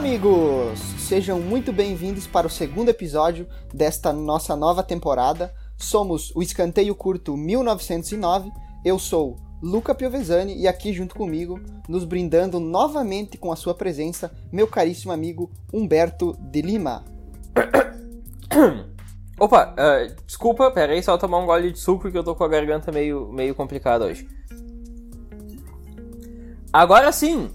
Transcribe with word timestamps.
Amigos! 0.00 0.78
Sejam 0.98 1.38
muito 1.38 1.74
bem-vindos 1.74 2.26
para 2.26 2.46
o 2.46 2.50
segundo 2.50 2.88
episódio 2.88 3.46
desta 3.70 4.14
nossa 4.14 4.56
nova 4.56 4.82
temporada. 4.82 5.52
Somos 5.76 6.34
o 6.34 6.40
Escanteio 6.40 6.94
Curto 6.94 7.36
1909. 7.36 8.50
Eu 8.82 8.98
sou 8.98 9.36
Luca 9.62 9.94
Piovesani 9.94 10.58
e 10.58 10.66
aqui 10.66 10.94
junto 10.94 11.14
comigo, 11.14 11.60
nos 11.86 12.04
brindando 12.04 12.58
novamente 12.58 13.36
com 13.36 13.52
a 13.52 13.56
sua 13.56 13.74
presença, 13.74 14.32
meu 14.50 14.66
caríssimo 14.66 15.12
amigo 15.12 15.50
Humberto 15.70 16.34
de 16.40 16.62
Lima. 16.62 17.04
Opa, 19.38 19.74
uh, 19.74 20.24
desculpa, 20.24 20.70
pera 20.70 20.94
aí, 20.94 21.02
só 21.02 21.18
tomar 21.18 21.40
um 21.40 21.46
gole 21.46 21.72
de 21.72 21.78
suco 21.78 22.10
que 22.10 22.16
eu 22.16 22.24
tô 22.24 22.34
com 22.34 22.44
a 22.44 22.48
garganta 22.48 22.90
meio, 22.90 23.30
meio 23.30 23.54
complicada 23.54 24.06
hoje. 24.06 24.26
Agora 26.72 27.12
sim! 27.12 27.50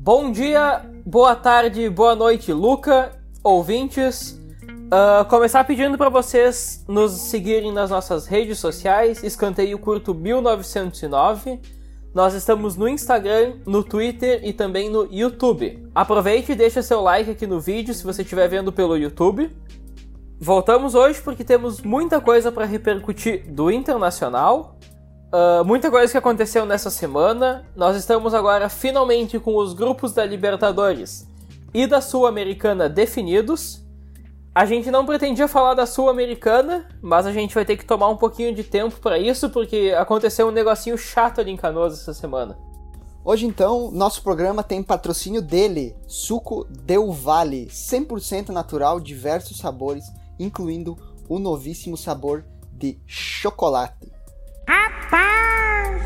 Bom 0.00 0.30
dia, 0.32 0.80
boa 1.08 1.34
tarde, 1.34 1.88
boa 1.88 2.14
noite, 2.14 2.52
Luca, 2.52 3.12
ouvintes. 3.42 4.38
Uh, 4.62 5.24
começar 5.26 5.64
pedindo 5.64 5.96
para 5.96 6.10
vocês 6.10 6.84
nos 6.86 7.12
seguirem 7.12 7.72
nas 7.72 7.88
nossas 7.88 8.26
redes 8.26 8.58
sociais, 8.58 9.24
Escanteio 9.24 9.78
Curto 9.78 10.14
1909. 10.14 11.60
Nós 12.14 12.34
estamos 12.34 12.76
no 12.76 12.86
Instagram, 12.86 13.54
no 13.64 13.82
Twitter 13.82 14.40
e 14.44 14.52
também 14.52 14.90
no 14.90 15.08
YouTube. 15.10 15.82
Aproveite 15.94 16.52
e 16.52 16.54
deixe 16.54 16.82
seu 16.82 17.00
like 17.00 17.30
aqui 17.30 17.46
no 17.46 17.58
vídeo 17.58 17.94
se 17.94 18.04
você 18.04 18.20
estiver 18.20 18.46
vendo 18.46 18.70
pelo 18.70 18.94
YouTube. 18.94 19.50
Voltamos 20.38 20.94
hoje 20.94 21.22
porque 21.22 21.42
temos 21.42 21.80
muita 21.80 22.20
coisa 22.20 22.52
para 22.52 22.66
repercutir 22.66 23.50
do 23.50 23.70
internacional, 23.70 24.76
uh, 25.32 25.64
muita 25.64 25.90
coisa 25.90 26.10
que 26.10 26.18
aconteceu 26.18 26.64
nessa 26.64 26.90
semana. 26.90 27.64
Nós 27.76 27.96
estamos 27.96 28.34
agora 28.34 28.68
finalmente 28.68 29.38
com 29.38 29.56
os 29.56 29.72
grupos 29.72 30.12
da 30.12 30.24
Libertadores 30.24 31.26
e 31.72 31.86
da 31.86 32.00
Sul-Americana 32.00 32.88
definidos. 32.88 33.84
A 34.54 34.64
gente 34.64 34.90
não 34.90 35.06
pretendia 35.06 35.46
falar 35.46 35.74
da 35.74 35.86
Sul-Americana, 35.86 36.88
mas 37.00 37.26
a 37.26 37.32
gente 37.32 37.54
vai 37.54 37.64
ter 37.64 37.76
que 37.76 37.84
tomar 37.84 38.08
um 38.08 38.16
pouquinho 38.16 38.52
de 38.52 38.64
tempo 38.64 38.98
para 39.00 39.18
isso, 39.18 39.50
porque 39.50 39.94
aconteceu 39.96 40.48
um 40.48 40.50
negocinho 40.50 40.98
chato 40.98 41.40
ali 41.40 41.52
em 41.52 41.56
Canoas 41.56 41.94
essa 41.94 42.12
semana. 42.12 42.58
Hoje 43.24 43.46
então, 43.46 43.90
nosso 43.92 44.22
programa 44.22 44.62
tem 44.62 44.82
patrocínio 44.82 45.42
dele, 45.42 45.94
Suco 46.06 46.64
Del 46.64 47.12
Vale, 47.12 47.66
100% 47.66 48.48
natural, 48.48 48.98
diversos 48.98 49.58
sabores, 49.58 50.06
incluindo 50.38 50.96
o 51.28 51.38
novíssimo 51.38 51.96
sabor 51.96 52.44
de 52.72 52.98
chocolate. 53.06 54.17
Rapaz! 54.68 56.02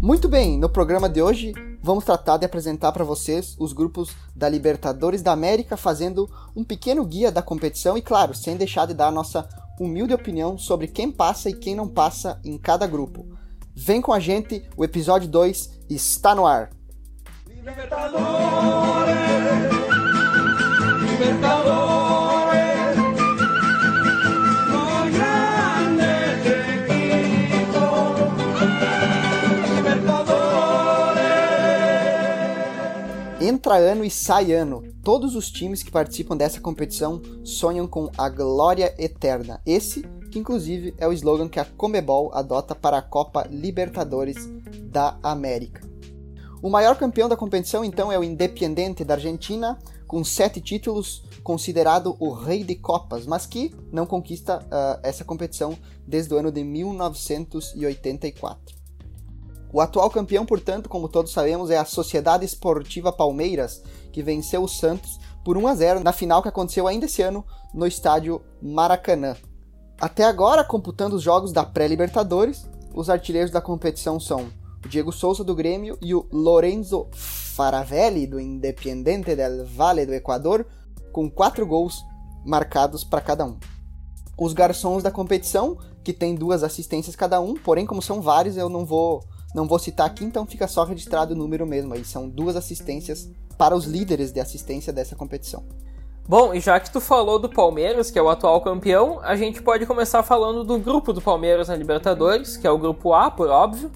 Muito 0.00 0.30
bem, 0.30 0.58
no 0.58 0.66
programa 0.66 1.10
de 1.10 1.20
hoje 1.20 1.52
vamos 1.82 2.06
tratar 2.06 2.38
de 2.38 2.46
apresentar 2.46 2.90
para 2.92 3.04
vocês 3.04 3.54
os 3.58 3.74
grupos 3.74 4.16
da 4.34 4.48
Libertadores 4.48 5.20
da 5.20 5.30
América, 5.30 5.76
fazendo 5.76 6.26
um 6.56 6.64
pequeno 6.64 7.04
guia 7.04 7.30
da 7.30 7.42
competição 7.42 7.98
e, 7.98 8.02
claro, 8.02 8.34
sem 8.34 8.56
deixar 8.56 8.86
de 8.86 8.94
dar 8.94 9.08
a 9.08 9.12
nossa 9.12 9.46
humilde 9.78 10.14
opinião 10.14 10.56
sobre 10.56 10.88
quem 10.88 11.12
passa 11.12 11.50
e 11.50 11.54
quem 11.54 11.74
não 11.74 11.86
passa 11.86 12.40
em 12.42 12.56
cada 12.56 12.86
grupo. 12.86 13.26
Vem 13.76 14.00
com 14.00 14.14
a 14.14 14.18
gente, 14.18 14.66
o 14.74 14.82
episódio 14.82 15.28
2 15.28 15.80
está 15.90 16.34
no 16.34 16.46
ar. 16.46 16.70
Libertadores, 17.46 18.24
Libertadores. 21.10 21.89
Entra 33.50 33.76
ano 33.76 34.02
e 34.04 34.10
sai 34.10 34.52
ano. 34.52 34.84
Todos 35.02 35.34
os 35.34 35.50
times 35.50 35.82
que 35.82 35.90
participam 35.90 36.36
dessa 36.36 36.60
competição 36.60 37.20
sonham 37.42 37.88
com 37.88 38.08
a 38.16 38.28
glória 38.28 38.94
eterna. 38.96 39.60
Esse, 39.66 40.02
que 40.30 40.38
inclusive 40.38 40.94
é 40.96 41.08
o 41.08 41.12
slogan 41.12 41.48
que 41.48 41.58
a 41.58 41.64
Comebol 41.64 42.30
adota 42.32 42.76
para 42.76 42.98
a 42.98 43.02
Copa 43.02 43.48
Libertadores 43.50 44.48
da 44.84 45.18
América. 45.22 45.82
O 46.62 46.70
maior 46.70 46.96
campeão 46.96 47.28
da 47.28 47.36
competição 47.36 47.84
então 47.84 48.12
é 48.12 48.18
o 48.18 48.24
Independiente 48.24 49.04
da 49.04 49.14
Argentina, 49.14 49.76
com 50.06 50.22
sete 50.22 50.60
títulos, 50.60 51.24
considerado 51.42 52.14
o 52.20 52.32
rei 52.32 52.62
de 52.62 52.76
copas, 52.76 53.26
mas 53.26 53.46
que 53.46 53.74
não 53.90 54.06
conquista 54.06 54.58
uh, 54.58 55.00
essa 55.02 55.24
competição 55.24 55.76
desde 56.06 56.32
o 56.34 56.36
ano 56.36 56.52
de 56.52 56.62
1984. 56.62 58.79
O 59.72 59.80
atual 59.80 60.10
campeão, 60.10 60.44
portanto, 60.44 60.88
como 60.88 61.08
todos 61.08 61.32
sabemos, 61.32 61.70
é 61.70 61.78
a 61.78 61.84
Sociedade 61.84 62.44
Esportiva 62.44 63.12
Palmeiras, 63.12 63.82
que 64.12 64.22
venceu 64.22 64.64
o 64.64 64.68
Santos 64.68 65.18
por 65.44 65.56
1 65.56 65.66
a 65.68 65.74
0 65.74 66.00
na 66.00 66.12
final 66.12 66.42
que 66.42 66.48
aconteceu 66.48 66.88
ainda 66.88 67.06
esse 67.06 67.22
ano 67.22 67.44
no 67.72 67.86
estádio 67.86 68.42
Maracanã. 68.60 69.36
Até 70.00 70.24
agora, 70.24 70.64
computando 70.64 71.16
os 71.16 71.22
jogos 71.22 71.52
da 71.52 71.64
pré-Libertadores, 71.64 72.68
os 72.92 73.08
artilheiros 73.08 73.50
da 73.50 73.60
competição 73.60 74.18
são 74.18 74.48
o 74.84 74.88
Diego 74.88 75.12
Souza 75.12 75.44
do 75.44 75.54
Grêmio 75.54 75.96
e 76.00 76.14
o 76.14 76.26
Lorenzo 76.32 77.06
Faravelli 77.12 78.26
do 78.26 78.40
Independiente 78.40 79.36
del 79.36 79.66
Valle 79.66 80.06
do 80.06 80.14
Equador, 80.14 80.66
com 81.12 81.30
quatro 81.30 81.66
gols 81.66 82.02
marcados 82.44 83.04
para 83.04 83.20
cada 83.20 83.44
um. 83.44 83.58
Os 84.38 84.52
garçons 84.52 85.02
da 85.02 85.10
competição, 85.10 85.76
que 86.02 86.12
tem 86.12 86.34
duas 86.34 86.64
assistências 86.64 87.14
cada 87.14 87.40
um, 87.40 87.54
porém, 87.54 87.84
como 87.84 88.00
são 88.00 88.22
vários, 88.22 88.56
eu 88.56 88.68
não 88.68 88.86
vou 88.86 89.22
não 89.54 89.66
vou 89.66 89.78
citar 89.78 90.06
aqui, 90.06 90.24
então 90.24 90.46
fica 90.46 90.68
só 90.68 90.84
registrado 90.84 91.34
o 91.34 91.36
número 91.36 91.66
mesmo. 91.66 91.94
Aí 91.94 92.04
são 92.04 92.28
duas 92.28 92.56
assistências 92.56 93.30
para 93.58 93.74
os 93.74 93.84
líderes 93.84 94.32
de 94.32 94.40
assistência 94.40 94.92
dessa 94.92 95.16
competição. 95.16 95.64
Bom, 96.26 96.54
e 96.54 96.60
já 96.60 96.78
que 96.78 96.92
tu 96.92 97.00
falou 97.00 97.38
do 97.38 97.48
Palmeiras, 97.48 98.10
que 98.10 98.18
é 98.18 98.22
o 98.22 98.28
atual 98.28 98.60
campeão, 98.60 99.18
a 99.22 99.34
gente 99.34 99.60
pode 99.60 99.84
começar 99.84 100.22
falando 100.22 100.62
do 100.62 100.78
grupo 100.78 101.12
do 101.12 101.20
Palmeiras 101.20 101.68
na 101.68 101.74
Libertadores, 101.74 102.56
que 102.56 102.66
é 102.66 102.70
o 102.70 102.78
grupo 102.78 103.12
A, 103.12 103.30
por 103.30 103.48
óbvio. 103.48 103.90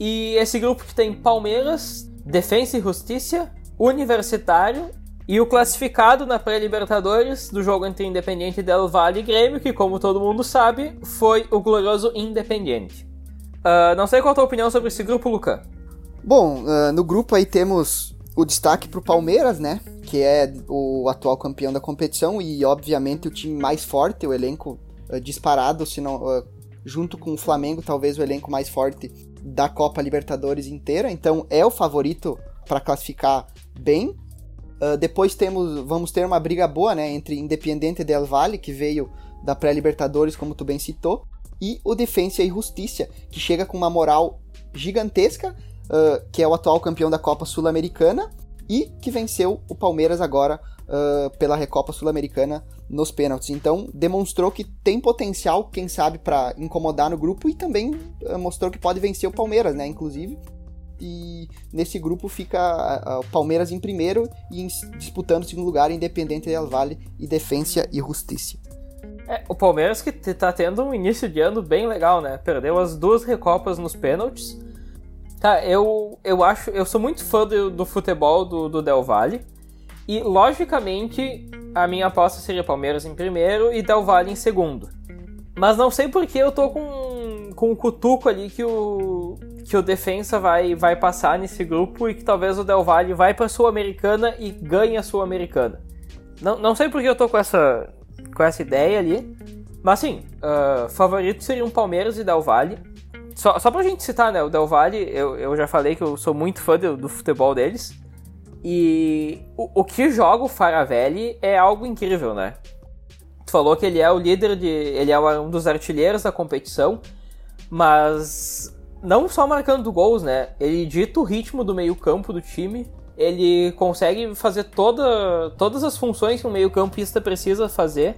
E 0.00 0.34
esse 0.36 0.58
grupo 0.58 0.84
que 0.84 0.94
tem 0.94 1.12
Palmeiras, 1.12 2.10
Defensa 2.24 2.78
e 2.78 2.80
Justiça, 2.80 3.52
Universitário 3.78 4.90
e 5.28 5.40
o 5.40 5.46
classificado 5.46 6.24
na 6.24 6.38
pré-Libertadores 6.38 7.50
do 7.50 7.62
jogo 7.62 7.84
entre 7.84 8.06
Independiente 8.06 8.62
del 8.62 8.88
Valle 8.88 9.20
e 9.20 9.22
Grêmio, 9.22 9.60
que 9.60 9.72
como 9.72 10.00
todo 10.00 10.20
mundo 10.20 10.42
sabe, 10.42 10.98
foi 11.04 11.46
o 11.50 11.60
glorioso 11.60 12.10
Independiente. 12.14 13.11
Uh, 13.62 13.94
não 13.96 14.08
sei 14.08 14.20
qual 14.20 14.32
a 14.32 14.34
tua 14.34 14.44
opinião 14.44 14.70
sobre 14.70 14.88
esse 14.88 15.02
grupo, 15.04 15.28
Luca. 15.28 15.62
Bom, 16.22 16.64
uh, 16.64 16.92
no 16.92 17.04
grupo 17.04 17.34
aí 17.34 17.46
temos 17.46 18.14
o 18.34 18.44
destaque 18.44 18.88
pro 18.88 19.00
Palmeiras, 19.00 19.60
né? 19.60 19.80
Que 20.02 20.20
é 20.20 20.52
o 20.68 21.08
atual 21.08 21.36
campeão 21.36 21.72
da 21.72 21.80
competição 21.80 22.42
e, 22.42 22.64
obviamente, 22.64 23.28
o 23.28 23.30
time 23.30 23.60
mais 23.60 23.84
forte, 23.84 24.26
o 24.26 24.34
elenco 24.34 24.78
uh, 25.08 25.20
disparado, 25.20 25.86
se 25.86 26.00
não, 26.00 26.44
junto 26.84 27.16
com 27.16 27.34
o 27.34 27.38
Flamengo, 27.38 27.82
talvez 27.82 28.18
o 28.18 28.22
elenco 28.22 28.50
mais 28.50 28.68
forte 28.68 29.08
da 29.40 29.68
Copa 29.68 30.02
Libertadores 30.02 30.66
inteira. 30.66 31.10
Então, 31.10 31.46
é 31.48 31.64
o 31.64 31.70
favorito 31.70 32.38
para 32.66 32.80
classificar 32.80 33.46
bem. 33.78 34.16
depois 34.98 35.34
temos, 35.34 35.80
vamos 35.84 36.10
ter 36.10 36.24
uma 36.24 36.40
briga 36.40 36.66
boa, 36.66 36.94
né? 36.94 37.10
Entre 37.10 37.38
Independiente 37.38 38.02
del 38.02 38.24
Valle, 38.24 38.58
que 38.58 38.72
veio 38.72 39.10
da 39.44 39.54
pré-Libertadores, 39.54 40.36
como 40.36 40.54
tu 40.54 40.64
bem 40.64 40.78
citou, 40.78 41.26
e 41.62 41.80
o 41.84 41.94
Defensa 41.94 42.42
e 42.42 42.48
Justiça, 42.48 43.08
que 43.30 43.38
chega 43.38 43.64
com 43.64 43.76
uma 43.76 43.88
moral 43.88 44.40
gigantesca, 44.74 45.54
uh, 45.84 46.28
que 46.32 46.42
é 46.42 46.48
o 46.48 46.52
atual 46.52 46.80
campeão 46.80 47.08
da 47.08 47.20
Copa 47.20 47.44
Sul-Americana 47.44 48.32
e 48.68 48.90
que 49.00 49.12
venceu 49.12 49.60
o 49.68 49.74
Palmeiras 49.76 50.20
agora 50.20 50.60
uh, 50.88 51.30
pela 51.38 51.54
Recopa 51.54 51.92
Sul-Americana 51.92 52.64
nos 52.90 53.12
pênaltis. 53.12 53.50
Então, 53.50 53.88
demonstrou 53.94 54.50
que 54.50 54.64
tem 54.64 55.00
potencial, 55.00 55.68
quem 55.68 55.86
sabe, 55.86 56.18
para 56.18 56.52
incomodar 56.58 57.08
no 57.08 57.16
grupo 57.16 57.48
e 57.48 57.54
também 57.54 57.94
uh, 57.94 58.38
mostrou 58.40 58.68
que 58.68 58.78
pode 58.78 58.98
vencer 58.98 59.28
o 59.28 59.32
Palmeiras, 59.32 59.76
né? 59.76 59.86
Inclusive. 59.86 60.36
E 61.00 61.48
nesse 61.72 61.98
grupo 61.98 62.28
fica 62.28 63.20
o 63.20 63.30
Palmeiras 63.30 63.72
em 63.72 63.80
primeiro 63.80 64.28
e 64.52 64.68
disputando 64.96 65.42
o 65.42 65.46
segundo 65.46 65.64
lugar 65.64 65.90
Independente 65.90 66.48
del 66.48 66.68
Valle 66.68 66.96
e 67.18 67.26
Defensa 67.26 67.88
e 67.92 67.98
Justiça. 67.98 68.61
É, 69.28 69.42
o 69.48 69.54
Palmeiras 69.54 70.02
que 70.02 70.12
tá 70.12 70.52
tendo 70.52 70.82
um 70.82 70.94
início 70.94 71.28
de 71.28 71.40
ano 71.40 71.62
bem 71.62 71.86
legal, 71.86 72.20
né? 72.20 72.38
Perdeu 72.38 72.78
as 72.78 72.96
duas 72.96 73.24
recopas 73.24 73.78
nos 73.78 73.94
pênaltis. 73.94 74.58
Tá, 75.40 75.64
eu, 75.64 76.18
eu 76.22 76.44
acho. 76.44 76.70
Eu 76.70 76.84
sou 76.84 77.00
muito 77.00 77.24
fã 77.24 77.46
do, 77.46 77.70
do 77.70 77.84
futebol 77.84 78.44
do, 78.44 78.68
do 78.68 78.82
Del 78.82 79.02
Valle. 79.02 79.44
E, 80.06 80.20
logicamente, 80.20 81.48
a 81.74 81.86
minha 81.86 82.06
aposta 82.06 82.40
seria 82.40 82.64
Palmeiras 82.64 83.04
em 83.04 83.14
primeiro 83.14 83.72
e 83.72 83.82
Del 83.82 84.04
Valle 84.04 84.30
em 84.30 84.36
segundo. 84.36 84.88
Mas 85.56 85.76
não 85.76 85.90
sei 85.90 86.08
porque 86.08 86.38
eu 86.38 86.50
tô 86.50 86.70
com, 86.70 87.50
com 87.54 87.70
um 87.70 87.74
cutuco 87.74 88.28
ali 88.28 88.50
que 88.50 88.64
o, 88.64 89.38
que 89.64 89.76
o 89.76 89.82
Defensa 89.82 90.40
vai, 90.40 90.74
vai 90.74 90.96
passar 90.96 91.38
nesse 91.38 91.64
grupo 91.64 92.08
e 92.08 92.14
que 92.14 92.24
talvez 92.24 92.58
o 92.58 92.64
Del 92.64 92.82
Valle 92.82 93.14
vai 93.14 93.34
pra 93.34 93.48
Sul-Americana 93.48 94.34
e 94.38 94.50
ganhe 94.50 94.96
a 94.96 95.02
Sul-Americana. 95.02 95.80
Não, 96.40 96.58
não 96.58 96.74
sei 96.74 96.88
porque 96.88 97.08
eu 97.08 97.14
tô 97.14 97.28
com 97.28 97.38
essa, 97.38 97.88
com 98.34 98.42
essa 98.42 98.62
ideia 98.62 98.98
ali. 98.98 99.36
Mas 99.82 99.98
assim, 99.98 100.22
uh, 100.38 100.88
favorito 100.88 101.42
seriam 101.42 101.68
Palmeiras 101.68 102.18
e 102.18 102.24
Del 102.24 102.40
Valle. 102.40 102.78
Só, 103.34 103.58
só 103.58 103.70
pra 103.70 103.82
gente 103.82 104.02
citar, 104.02 104.32
né? 104.32 104.42
O 104.42 104.48
Del 104.48 104.66
Valle, 104.66 105.08
eu, 105.10 105.36
eu 105.36 105.56
já 105.56 105.66
falei 105.66 105.96
que 105.96 106.02
eu 106.02 106.16
sou 106.16 106.32
muito 106.32 106.60
fã 106.60 106.78
do, 106.78 106.96
do 106.96 107.08
futebol 107.08 107.54
deles. 107.54 107.92
E 108.64 109.40
o, 109.56 109.80
o 109.80 109.84
que 109.84 110.10
joga 110.10 110.44
o 110.44 110.48
Faravelli 110.48 111.36
é 111.42 111.58
algo 111.58 111.84
incrível, 111.84 112.34
né? 112.34 112.54
Tu 113.44 113.50
falou 113.50 113.76
que 113.76 113.84
ele 113.84 113.98
é 113.98 114.10
o 114.10 114.18
líder 114.18 114.54
de. 114.56 114.68
ele 114.68 115.10
é 115.10 115.18
um 115.18 115.50
dos 115.50 115.66
artilheiros 115.66 116.22
da 116.22 116.30
competição, 116.30 117.00
mas 117.68 118.72
não 119.02 119.28
só 119.28 119.46
marcando 119.46 119.90
gols, 119.90 120.22
né? 120.22 120.50
Ele 120.60 120.86
dita 120.86 121.18
o 121.18 121.24
ritmo 121.24 121.64
do 121.64 121.74
meio-campo 121.74 122.32
do 122.32 122.40
time. 122.40 122.86
Ele 123.16 123.72
consegue 123.72 124.34
fazer 124.34 124.64
toda, 124.64 125.50
todas 125.58 125.84
as 125.84 125.96
funções 125.96 126.40
que 126.40 126.46
um 126.46 126.50
meio-campista 126.50 127.20
precisa 127.20 127.68
fazer. 127.68 128.16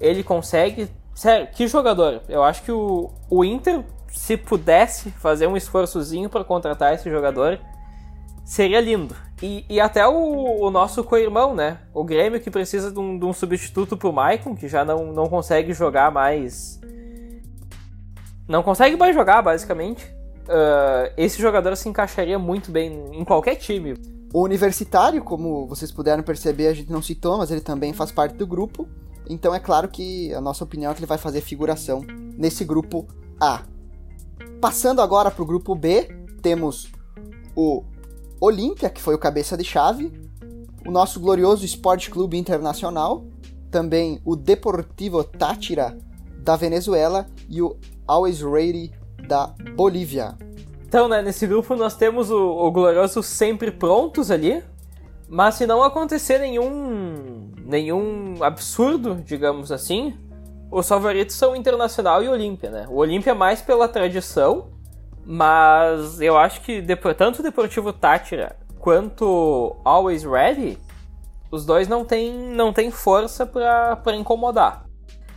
Ele 0.00 0.22
consegue. 0.22 0.88
Sério, 1.14 1.48
que 1.52 1.66
jogador! 1.66 2.22
Eu 2.28 2.42
acho 2.42 2.62
que 2.62 2.72
o, 2.72 3.10
o 3.30 3.44
Inter, 3.44 3.84
se 4.08 4.36
pudesse 4.36 5.10
fazer 5.10 5.46
um 5.46 5.56
esforçozinho 5.56 6.28
para 6.28 6.44
contratar 6.44 6.94
esse 6.94 7.10
jogador, 7.10 7.58
seria 8.44 8.80
lindo. 8.80 9.16
E, 9.42 9.64
e 9.68 9.80
até 9.80 10.06
o, 10.06 10.60
o 10.60 10.70
nosso 10.70 11.02
co-irmão, 11.02 11.54
né? 11.54 11.78
O 11.92 12.04
Grêmio 12.04 12.40
que 12.40 12.50
precisa 12.50 12.90
de 12.90 12.98
um, 12.98 13.18
de 13.18 13.24
um 13.24 13.32
substituto 13.32 13.96
pro 13.96 14.12
Maicon, 14.12 14.54
que 14.54 14.68
já 14.68 14.84
não, 14.84 15.12
não 15.12 15.28
consegue 15.28 15.72
jogar 15.72 16.10
mais. 16.10 16.80
Não 18.46 18.62
consegue 18.62 18.96
mais 18.96 19.14
jogar, 19.14 19.42
basicamente. 19.42 20.06
Uh, 20.44 21.12
esse 21.16 21.40
jogador 21.40 21.74
se 21.76 21.88
encaixaria 21.88 22.38
muito 22.38 22.70
bem 22.70 23.04
em 23.12 23.24
qualquer 23.24 23.56
time. 23.56 23.94
O 24.32 24.42
Universitário, 24.42 25.22
como 25.22 25.66
vocês 25.66 25.90
puderam 25.90 26.22
perceber, 26.22 26.66
a 26.66 26.74
gente 26.74 26.90
não 26.90 27.00
citou, 27.00 27.38
mas 27.38 27.50
ele 27.50 27.60
também 27.60 27.92
faz 27.92 28.12
parte 28.12 28.36
do 28.36 28.46
grupo. 28.46 28.86
Então 29.28 29.54
é 29.54 29.60
claro 29.60 29.88
que 29.88 30.34
a 30.34 30.40
nossa 30.40 30.64
opinião 30.64 30.90
é 30.90 30.94
que 30.94 31.00
ele 31.00 31.06
vai 31.06 31.18
fazer 31.18 31.40
figuração 31.40 32.04
nesse 32.36 32.64
grupo 32.64 33.06
A. 33.40 33.62
Passando 34.60 35.00
agora 35.00 35.30
para 35.30 35.42
o 35.42 35.46
grupo 35.46 35.74
B, 35.74 36.08
temos 36.42 36.90
o 37.56 37.84
Olímpia, 38.40 38.90
que 38.90 39.00
foi 39.00 39.14
o 39.14 39.18
cabeça 39.18 39.56
de 39.56 39.64
chave, 39.64 40.12
o 40.86 40.90
nosso 40.90 41.20
glorioso 41.20 41.64
Esporte 41.64 42.10
Clube 42.10 42.36
Internacional, 42.36 43.24
também 43.70 44.20
o 44.24 44.36
Deportivo 44.36 45.24
Tátira 45.24 45.96
da 46.38 46.56
Venezuela 46.56 47.26
e 47.48 47.62
o 47.62 47.76
Always 48.06 48.42
Ready 48.42 48.92
da 49.26 49.54
Bolívia. 49.74 50.36
Então, 50.86 51.08
né, 51.08 51.22
nesse 51.22 51.46
grupo 51.46 51.74
nós 51.74 51.96
temos 51.96 52.30
o, 52.30 52.38
o 52.38 52.70
glorioso 52.70 53.22
sempre 53.22 53.70
prontos 53.70 54.30
ali, 54.30 54.62
mas 55.28 55.56
se 55.56 55.66
não 55.66 55.82
acontecer 55.82 56.38
nenhum 56.38 57.50
nenhum 57.64 58.42
absurdo, 58.42 59.22
digamos 59.24 59.72
assim, 59.72 60.14
os 60.70 60.86
favoritos 60.86 61.34
são 61.34 61.56
Internacional 61.56 62.22
e 62.22 62.28
Olímpia, 62.28 62.70
né? 62.70 62.86
O 62.88 62.96
Olímpia 62.96 63.34
mais 63.34 63.62
pela 63.62 63.88
tradição 63.88 64.74
mas 65.26 66.20
eu 66.20 66.36
acho 66.36 66.60
que 66.60 66.82
tanto 67.16 67.40
o 67.40 67.42
Deportivo 67.42 67.92
Tátira 67.92 68.56
quanto 68.78 69.76
Always 69.82 70.24
Ready, 70.24 70.78
os 71.50 71.64
dois 71.64 71.88
não 71.88 72.04
tem, 72.04 72.32
não 72.32 72.72
tem 72.72 72.90
força 72.90 73.46
para 73.46 74.14
incomodar. 74.14 74.84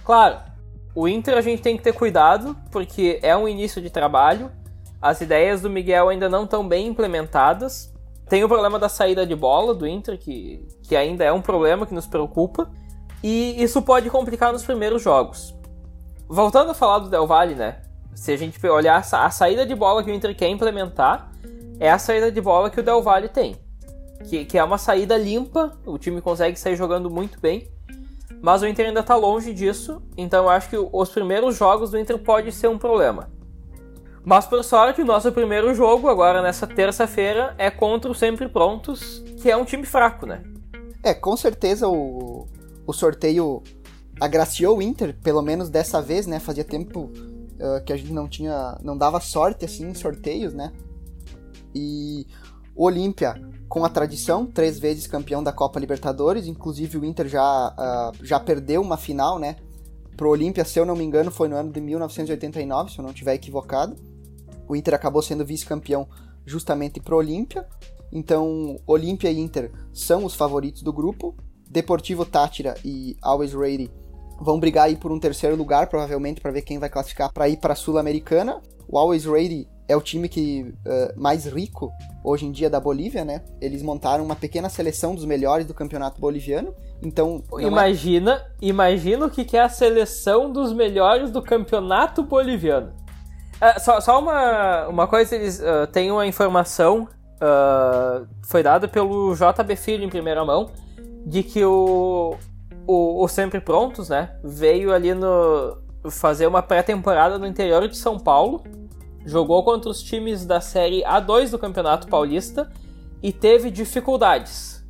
Claro, 0.03 0.39
o 0.99 1.07
Inter 1.07 1.37
a 1.37 1.41
gente 1.41 1.61
tem 1.61 1.77
que 1.77 1.83
ter 1.83 1.93
cuidado, 1.93 2.57
porque 2.71 3.19
é 3.21 3.37
um 3.37 3.47
início 3.47 3.79
de 3.79 3.87
trabalho, 3.87 4.51
as 4.99 5.21
ideias 5.21 5.61
do 5.61 5.69
Miguel 5.69 6.09
ainda 6.09 6.27
não 6.27 6.45
estão 6.45 6.67
bem 6.67 6.87
implementadas. 6.87 7.93
Tem 8.27 8.43
o 8.43 8.47
problema 8.47 8.79
da 8.79 8.89
saída 8.89 9.23
de 9.23 9.35
bola 9.35 9.75
do 9.75 9.85
Inter, 9.85 10.17
que, 10.17 10.67
que 10.81 10.95
ainda 10.95 11.23
é 11.23 11.31
um 11.31 11.39
problema 11.39 11.85
que 11.85 11.93
nos 11.93 12.07
preocupa, 12.07 12.71
e 13.21 13.61
isso 13.61 13.79
pode 13.83 14.09
complicar 14.09 14.51
nos 14.51 14.63
primeiros 14.63 15.03
jogos. 15.03 15.55
Voltando 16.27 16.71
a 16.71 16.73
falar 16.73 16.97
do 16.97 17.09
Del 17.11 17.27
Valle, 17.27 17.53
né? 17.53 17.75
se 18.15 18.31
a 18.31 18.35
gente 18.35 18.65
olhar 18.67 18.97
a 18.97 19.29
saída 19.29 19.67
de 19.67 19.75
bola 19.75 20.03
que 20.03 20.09
o 20.09 20.13
Inter 20.15 20.35
quer 20.35 20.49
implementar, 20.49 21.31
é 21.79 21.91
a 21.91 21.99
saída 21.99 22.31
de 22.31 22.41
bola 22.41 22.71
que 22.71 22.79
o 22.79 22.83
Del 22.83 23.03
Valle 23.03 23.29
tem. 23.29 23.55
Que, 24.27 24.45
que 24.45 24.57
é 24.57 24.63
uma 24.63 24.79
saída 24.79 25.15
limpa, 25.15 25.77
o 25.85 25.99
time 25.99 26.21
consegue 26.21 26.59
sair 26.59 26.75
jogando 26.75 27.07
muito 27.07 27.39
bem, 27.39 27.69
mas 28.41 28.61
o 28.61 28.67
Inter 28.67 28.87
ainda 28.87 28.99
está 28.99 29.15
longe 29.15 29.53
disso, 29.53 30.01
então 30.15 30.43
eu 30.45 30.49
acho 30.49 30.69
que 30.69 30.77
os 30.77 31.09
primeiros 31.09 31.55
jogos 31.55 31.91
do 31.91 31.99
Inter 31.99 32.17
pode 32.19 32.51
ser 32.51 32.67
um 32.67 32.77
problema. 32.77 33.29
Mas 34.23 34.45
por 34.45 34.63
sorte, 34.63 35.01
o 35.01 35.05
nosso 35.05 35.31
primeiro 35.31 35.73
jogo, 35.73 36.09
agora 36.09 36.41
nessa 36.41 36.67
terça-feira, 36.67 37.55
é 37.57 37.71
contra 37.71 38.11
o 38.11 38.15
Sempre 38.15 38.49
Prontos, 38.49 39.23
que 39.41 39.49
é 39.49 39.55
um 39.55 39.63
time 39.63 39.85
fraco, 39.85 40.25
né? 40.25 40.43
É, 41.01 41.13
com 41.13 41.37
certeza 41.37 41.87
o, 41.87 42.45
o 42.85 42.91
sorteio 42.91 43.63
agraciou 44.19 44.77
o 44.77 44.81
Inter, 44.81 45.15
pelo 45.23 45.41
menos 45.41 45.69
dessa 45.69 46.01
vez, 46.01 46.27
né? 46.27 46.39
Fazia 46.39 46.65
tempo 46.65 47.03
uh, 47.05 47.83
que 47.85 47.93
a 47.93 47.97
gente 47.97 48.11
não 48.11 48.27
tinha, 48.27 48.77
não 48.83 48.97
dava 48.97 49.19
sorte 49.21 49.63
assim 49.63 49.89
em 49.89 49.93
sorteios, 49.93 50.53
né? 50.53 50.73
E 51.73 52.27
Olímpia, 52.77 53.33
com 53.67 53.83
a 53.83 53.89
tradição, 53.89 54.45
três 54.45 54.77
vezes 54.77 55.07
campeão 55.07 55.43
da 55.43 55.51
Copa 55.51 55.79
Libertadores, 55.79 56.45
inclusive 56.45 56.97
o 56.97 57.03
Inter 57.03 57.27
já, 57.27 57.73
uh, 57.73 58.25
já 58.25 58.39
perdeu 58.39 58.81
uma 58.81 58.97
final, 58.97 59.39
né? 59.39 59.55
Pro 60.15 60.29
Olímpia, 60.29 60.63
se 60.63 60.79
eu 60.79 60.85
não 60.85 60.95
me 60.95 61.03
engano, 61.03 61.31
foi 61.31 61.47
no 61.47 61.55
ano 61.55 61.71
de 61.71 61.81
1989, 61.81 62.91
se 62.91 62.99
eu 62.99 63.03
não 63.03 63.09
estiver 63.09 63.33
equivocado. 63.33 63.95
O 64.67 64.75
Inter 64.75 64.93
acabou 64.93 65.21
sendo 65.21 65.43
vice-campeão 65.43 66.07
justamente 66.45 66.99
pro 66.99 67.17
Olímpia. 67.17 67.67
Então, 68.11 68.79
Olímpia 68.85 69.31
e 69.31 69.39
Inter 69.39 69.71
são 69.91 70.23
os 70.23 70.35
favoritos 70.35 70.81
do 70.83 70.93
grupo. 70.93 71.35
Deportivo 71.69 72.25
Tátira 72.25 72.75
e 72.85 73.17
Always 73.21 73.53
Ready 73.53 73.91
vão 74.39 74.59
brigar 74.59 74.85
aí 74.85 74.95
por 74.95 75.11
um 75.11 75.19
terceiro 75.19 75.55
lugar, 75.55 75.87
provavelmente, 75.87 76.41
para 76.41 76.51
ver 76.51 76.61
quem 76.61 76.79
vai 76.79 76.89
classificar 76.89 77.31
para 77.33 77.49
ir 77.49 77.57
para 77.57 77.73
a 77.73 77.75
Sul-Americana. 77.75 78.61
O 78.87 78.97
Always 78.97 79.25
Ready 79.25 79.67
é 79.87 79.95
o 79.95 80.01
time 80.01 80.27
que 80.27 80.73
uh, 80.85 81.19
mais 81.19 81.45
rico 81.45 81.91
hoje 82.23 82.45
em 82.45 82.51
dia 82.51 82.69
da 82.69 82.79
Bolívia, 82.79 83.23
né? 83.23 83.41
Eles 83.61 83.81
montaram 83.81 84.23
uma 84.23 84.35
pequena 84.35 84.69
seleção 84.69 85.15
dos 85.15 85.23
melhores 85.23 85.65
do 85.65 85.73
campeonato 85.73 86.19
boliviano. 86.19 86.75
Então, 87.01 87.43
imagina, 87.59 88.33
é... 88.61 88.65
imagina 88.65 89.25
o 89.25 89.29
que 89.29 89.55
é 89.55 89.61
a 89.61 89.69
seleção 89.69 90.51
dos 90.51 90.73
melhores 90.73 91.31
do 91.31 91.41
campeonato 91.41 92.21
boliviano. 92.23 92.91
Uh, 93.61 93.79
só, 93.79 94.01
só 94.01 94.19
uma, 94.19 94.87
uma 94.87 95.07
coisa, 95.07 95.35
eles 95.35 95.59
uh, 95.59 96.13
uma 96.13 96.27
informação, 96.27 97.07
foi 98.43 98.63
dada 98.63 98.87
pelo 98.87 99.35
JB 99.35 99.75
Filho 99.75 100.03
em 100.03 100.09
primeira 100.09 100.43
mão, 100.43 100.71
de 101.23 101.43
que 101.43 101.63
o, 101.63 102.35
o, 102.87 103.23
o 103.23 103.27
Sempre 103.27 103.59
Prontos, 103.61 104.09
né? 104.09 104.31
Veio 104.43 104.91
ali 104.91 105.13
no. 105.13 105.77
fazer 106.09 106.47
uma 106.47 106.63
pré-temporada 106.63 107.37
no 107.37 107.45
interior 107.45 107.87
de 107.87 107.95
São 107.95 108.17
Paulo. 108.17 108.63
Jogou 109.27 109.61
contra 109.61 109.89
os 109.89 110.01
times 110.01 110.45
da 110.45 110.61
série 110.61 111.03
A2 111.03 111.49
do 111.51 111.59
Campeonato 111.59 112.07
Paulista 112.07 112.71
e 113.21 113.33
teve 113.33 113.69
dificuldades. 113.69 114.81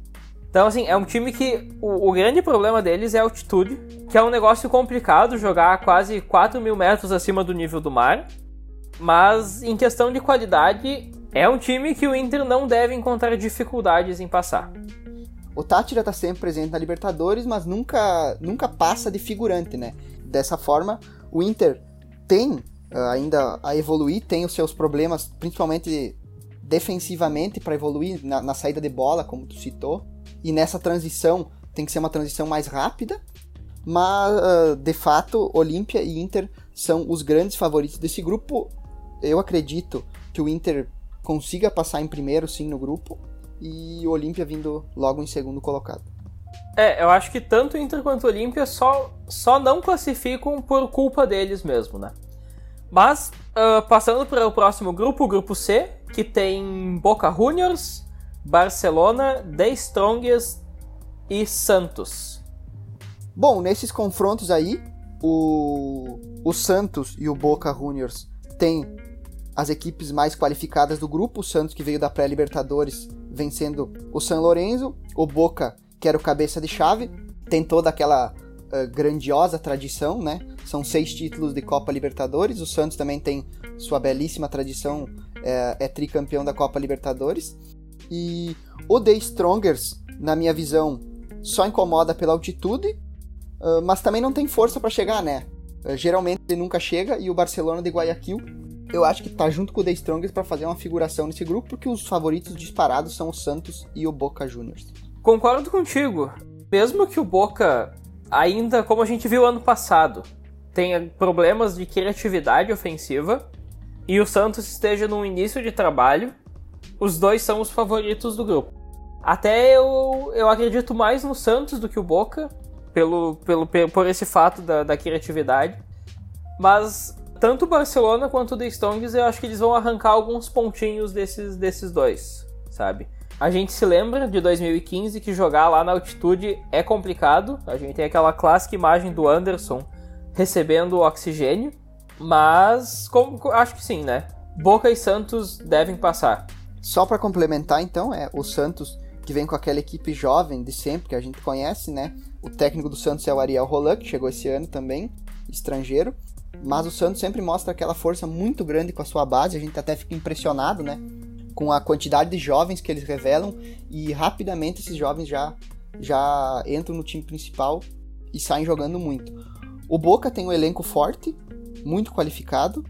Então, 0.47 0.67
assim, 0.67 0.85
é 0.85 0.95
um 0.95 1.03
time 1.03 1.33
que 1.33 1.75
o, 1.81 2.07
o, 2.07 2.11
grande 2.11 2.43
problema 2.43 2.79
deles 2.79 3.15
é 3.15 3.19
a 3.19 3.23
altitude, 3.23 3.75
que 4.07 4.15
é 4.15 4.21
um 4.21 4.29
negócio 4.29 4.69
complicado 4.69 5.39
jogar 5.39 5.73
a 5.73 5.77
quase 5.79 6.21
4 6.21 6.61
mil 6.61 6.75
metros 6.75 7.11
acima 7.11 7.43
do 7.43 7.51
nível 7.51 7.81
do 7.81 7.89
mar. 7.89 8.27
Mas, 8.99 9.63
em 9.63 9.75
questão 9.75 10.13
de 10.13 10.19
qualidade, 10.21 11.11
é 11.31 11.49
um 11.49 11.57
time 11.57 11.95
que 11.95 12.07
o 12.07 12.15
Inter 12.15 12.45
não 12.45 12.67
deve 12.67 12.93
encontrar 12.93 13.35
dificuldades 13.35 14.19
em 14.19 14.27
passar. 14.27 14.71
O 15.55 15.63
Tátira 15.63 16.03
tá 16.03 16.13
sempre 16.13 16.41
presente 16.41 16.71
na 16.71 16.77
Libertadores, 16.77 17.43
mas 17.43 17.65
nunca, 17.65 18.37
nunca 18.39 18.67
passa 18.67 19.09
de 19.09 19.17
figurante, 19.17 19.75
né? 19.75 19.95
Dessa 20.23 20.59
forma, 20.59 20.99
o 21.31 21.41
Inter 21.41 21.81
tem 22.27 22.63
ainda 22.91 23.59
a 23.61 23.75
evoluir, 23.75 24.23
tem 24.25 24.45
os 24.45 24.53
seus 24.53 24.73
problemas, 24.73 25.31
principalmente 25.39 26.15
defensivamente, 26.61 27.59
para 27.59 27.75
evoluir 27.75 28.19
na, 28.23 28.41
na 28.41 28.53
saída 28.53 28.81
de 28.81 28.89
bola, 28.89 29.23
como 29.23 29.45
tu 29.45 29.55
citou. 29.55 30.05
E 30.43 30.51
nessa 30.51 30.79
transição, 30.79 31.49
tem 31.73 31.85
que 31.85 31.91
ser 31.91 31.99
uma 31.99 32.09
transição 32.09 32.47
mais 32.47 32.67
rápida. 32.67 33.21
Mas, 33.85 34.33
uh, 34.33 34.75
de 34.75 34.93
fato, 34.93 35.49
Olímpia 35.53 36.01
e 36.01 36.19
Inter 36.19 36.49
são 36.73 37.05
os 37.09 37.21
grandes 37.21 37.55
favoritos 37.55 37.97
desse 37.97 38.21
grupo. 38.21 38.69
Eu 39.21 39.39
acredito 39.39 40.03
que 40.33 40.41
o 40.41 40.49
Inter 40.49 40.89
consiga 41.23 41.71
passar 41.71 42.01
em 42.01 42.07
primeiro, 42.07 42.47
sim, 42.47 42.67
no 42.67 42.77
grupo 42.77 43.17
e 43.59 44.05
o 44.05 44.11
Olímpia 44.11 44.45
vindo 44.45 44.85
logo 44.95 45.23
em 45.23 45.27
segundo 45.27 45.59
colocado. 45.61 46.03
É, 46.75 47.01
eu 47.01 47.09
acho 47.09 47.31
que 47.31 47.41
tanto 47.41 47.75
o 47.75 47.77
Inter 47.79 48.03
quanto 48.03 48.25
o 48.25 48.27
Olímpia 48.27 48.65
só, 48.65 49.11
só 49.27 49.59
não 49.59 49.81
classificam 49.81 50.61
por 50.61 50.89
culpa 50.89 51.25
deles 51.25 51.63
mesmo, 51.63 51.97
né? 51.97 52.13
Mas, 52.89 53.31
uh, 53.51 53.87
passando 53.87 54.25
para 54.25 54.47
o 54.47 54.51
próximo 54.51 54.93
grupo, 54.93 55.25
o 55.25 55.27
grupo 55.27 55.53
C, 55.53 55.89
que 56.13 56.23
tem 56.23 56.97
Boca 57.01 57.31
Juniors, 57.31 58.05
Barcelona, 58.45 59.45
The 59.55 59.69
Strongest 59.69 60.61
e 61.29 61.45
Santos. 61.45 62.41
Bom, 63.35 63.61
nesses 63.61 63.91
confrontos 63.91 64.49
aí, 64.49 64.81
o, 65.21 66.19
o 66.43 66.53
Santos 66.53 67.15
e 67.19 67.27
o 67.27 67.35
Boca 67.35 67.73
Juniors 67.73 68.29
têm 68.57 68.85
as 69.55 69.69
equipes 69.69 70.11
mais 70.11 70.35
qualificadas 70.35 70.99
do 70.99 71.07
grupo. 71.07 71.41
O 71.41 71.43
Santos, 71.43 71.73
que 71.73 71.83
veio 71.83 71.99
da 71.99 72.09
pré-Libertadores, 72.09 73.07
vencendo 73.29 73.91
o 74.13 74.19
San 74.19 74.39
Lorenzo. 74.39 74.95
O 75.15 75.27
Boca, 75.27 75.75
que 75.99 76.07
era 76.07 76.17
o 76.17 76.21
cabeça 76.21 76.61
de 76.61 76.67
chave, 76.67 77.09
tem 77.49 77.63
toda 77.63 77.89
aquela 77.89 78.33
uh, 78.71 78.89
grandiosa 78.91 79.57
tradição, 79.57 80.21
né? 80.21 80.39
São 80.65 80.83
seis 80.83 81.13
títulos 81.13 81.53
de 81.53 81.61
Copa 81.61 81.91
Libertadores. 81.91 82.61
O 82.61 82.65
Santos 82.65 82.97
também 82.97 83.19
tem 83.19 83.45
sua 83.77 83.99
belíssima 83.99 84.47
tradição, 84.47 85.07
é, 85.43 85.77
é 85.79 85.87
tricampeão 85.87 86.43
da 86.43 86.53
Copa 86.53 86.79
Libertadores. 86.79 87.57
E 88.09 88.55
o 88.87 88.99
The 88.99 89.13
Strongers, 89.13 90.01
na 90.19 90.35
minha 90.35 90.53
visão, 90.53 90.99
só 91.41 91.65
incomoda 91.65 92.13
pela 92.13 92.33
altitude, 92.33 92.87
uh, 93.61 93.81
mas 93.83 94.01
também 94.01 94.21
não 94.21 94.33
tem 94.33 94.47
força 94.47 94.79
para 94.79 94.89
chegar, 94.89 95.21
né? 95.21 95.45
Geralmente 95.95 96.41
ele 96.49 96.59
nunca 96.59 96.79
chega 96.79 97.17
e 97.17 97.29
o 97.29 97.33
Barcelona 97.33 97.81
de 97.81 97.89
Guayaquil, 97.89 98.39
eu 98.91 99.03
acho 99.03 99.21
que 99.21 99.29
tá 99.29 99.49
junto 99.49 99.73
com 99.73 99.81
o 99.81 99.83
The 99.83 99.91
Strongers 99.91 100.31
para 100.31 100.43
fazer 100.43 100.65
uma 100.65 100.75
figuração 100.75 101.27
nesse 101.27 101.43
grupo, 101.43 101.69
porque 101.69 101.89
os 101.89 102.07
favoritos 102.07 102.55
disparados 102.55 103.15
são 103.15 103.29
o 103.29 103.33
Santos 103.33 103.85
e 103.93 104.07
o 104.07 104.11
Boca 104.11 104.47
Juniors. 104.47 104.93
Concordo 105.21 105.69
contigo. 105.69 106.31
Mesmo 106.71 107.05
que 107.05 107.19
o 107.19 107.25
Boca 107.25 107.93
ainda, 108.29 108.83
como 108.83 109.01
a 109.01 109.05
gente 109.05 109.27
viu 109.27 109.45
ano 109.45 109.61
passado, 109.61 110.23
tenha 110.73 111.11
problemas 111.17 111.75
de 111.75 111.85
criatividade 111.85 112.71
ofensiva 112.71 113.49
e 114.07 114.19
o 114.19 114.25
Santos 114.25 114.67
esteja 114.67 115.07
no 115.07 115.25
início 115.25 115.61
de 115.61 115.71
trabalho, 115.71 116.33
os 116.99 117.19
dois 117.19 117.41
são 117.41 117.59
os 117.59 117.69
favoritos 117.69 118.35
do 118.35 118.45
grupo. 118.45 118.71
Até 119.21 119.75
eu, 119.75 120.31
eu 120.35 120.47
acredito 120.47 120.93
mais 120.93 121.23
no 121.23 121.35
Santos 121.35 121.79
do 121.79 121.89
que 121.89 121.99
o 121.99 122.03
Boca, 122.03 122.49
pelo, 122.93 123.35
pelo, 123.37 123.67
por 123.67 124.07
esse 124.07 124.25
fato 124.25 124.61
da, 124.61 124.83
da 124.83 124.95
criatividade. 124.95 125.77
Mas 126.59 127.17
tanto 127.39 127.65
o 127.65 127.67
Barcelona 127.67 128.29
quanto 128.29 128.55
o 128.55 128.57
The 128.57 128.69
Stones, 128.69 129.13
eu 129.13 129.25
acho 129.25 129.39
que 129.39 129.45
eles 129.45 129.59
vão 129.59 129.73
arrancar 129.73 130.11
alguns 130.11 130.49
pontinhos 130.49 131.11
desses, 131.11 131.55
desses 131.57 131.91
dois, 131.91 132.47
sabe? 132.71 133.07
A 133.39 133.51
gente 133.51 133.71
se 133.71 133.85
lembra 133.85 134.27
de 134.27 134.41
2015 134.41 135.21
que 135.21 135.31
jogar 135.31 135.69
lá 135.69 135.83
na 135.83 135.91
altitude 135.91 136.57
é 136.71 136.81
complicado. 136.81 137.59
A 137.67 137.77
gente 137.77 137.93
tem 137.93 138.05
aquela 138.05 138.33
clássica 138.33 138.73
imagem 138.73 139.13
do 139.13 139.27
Anderson 139.27 139.87
recebendo 140.33 140.99
oxigênio, 140.99 141.71
mas 142.19 143.07
como, 143.07 143.39
acho 143.51 143.75
que 143.75 143.83
sim, 143.83 144.03
né? 144.03 144.27
Boca 144.57 144.89
e 144.89 144.95
Santos 144.95 145.59
devem 145.59 145.95
passar. 145.95 146.47
Só 146.81 147.05
para 147.05 147.19
complementar, 147.19 147.79
então, 147.79 148.11
é 148.11 148.27
o 148.33 148.43
Santos 148.43 148.97
que 149.23 149.33
vem 149.33 149.45
com 149.45 149.55
aquela 149.55 149.79
equipe 149.79 150.13
jovem 150.13 150.63
de 150.63 150.71
sempre 150.71 151.09
que 151.09 151.15
a 151.15 151.21
gente 151.21 151.39
conhece, 151.39 151.91
né? 151.91 152.15
O 152.41 152.49
técnico 152.49 152.89
do 152.89 152.95
Santos 152.95 153.27
é 153.27 153.33
o 153.33 153.39
Ariel 153.39 153.65
Roland, 153.65 153.97
que 153.97 154.07
chegou 154.07 154.29
esse 154.29 154.47
ano 154.47 154.65
também, 154.65 155.11
estrangeiro. 155.47 156.15
Mas 156.63 156.87
o 156.87 156.91
Santos 156.91 157.19
sempre 157.19 157.41
mostra 157.41 157.71
aquela 157.71 157.93
força 157.93 158.25
muito 158.25 158.65
grande 158.65 158.93
com 158.93 159.03
a 159.03 159.05
sua 159.05 159.25
base, 159.25 159.57
a 159.57 159.59
gente 159.59 159.79
até 159.79 159.95
fica 159.95 160.15
impressionado, 160.15 160.81
né? 160.81 160.97
Com 161.57 161.71
a 161.71 161.81
quantidade 161.81 162.29
de 162.29 162.37
jovens 162.37 162.81
que 162.81 162.91
eles 162.91 163.03
revelam 163.03 163.57
e 163.89 164.13
rapidamente 164.13 164.79
esses 164.79 164.95
jovens 164.95 165.27
já 165.27 165.55
já 165.99 166.63
entram 166.67 166.95
no 166.95 167.03
time 167.03 167.23
principal 167.23 167.81
e 168.31 168.39
saem 168.39 168.63
jogando 168.63 168.99
muito. 168.99 169.33
O 169.89 169.97
Boca 169.97 170.29
tem 170.29 170.45
um 170.45 170.51
elenco 170.51 170.83
forte, 170.83 171.35
muito 171.83 172.13
qualificado, 172.13 172.83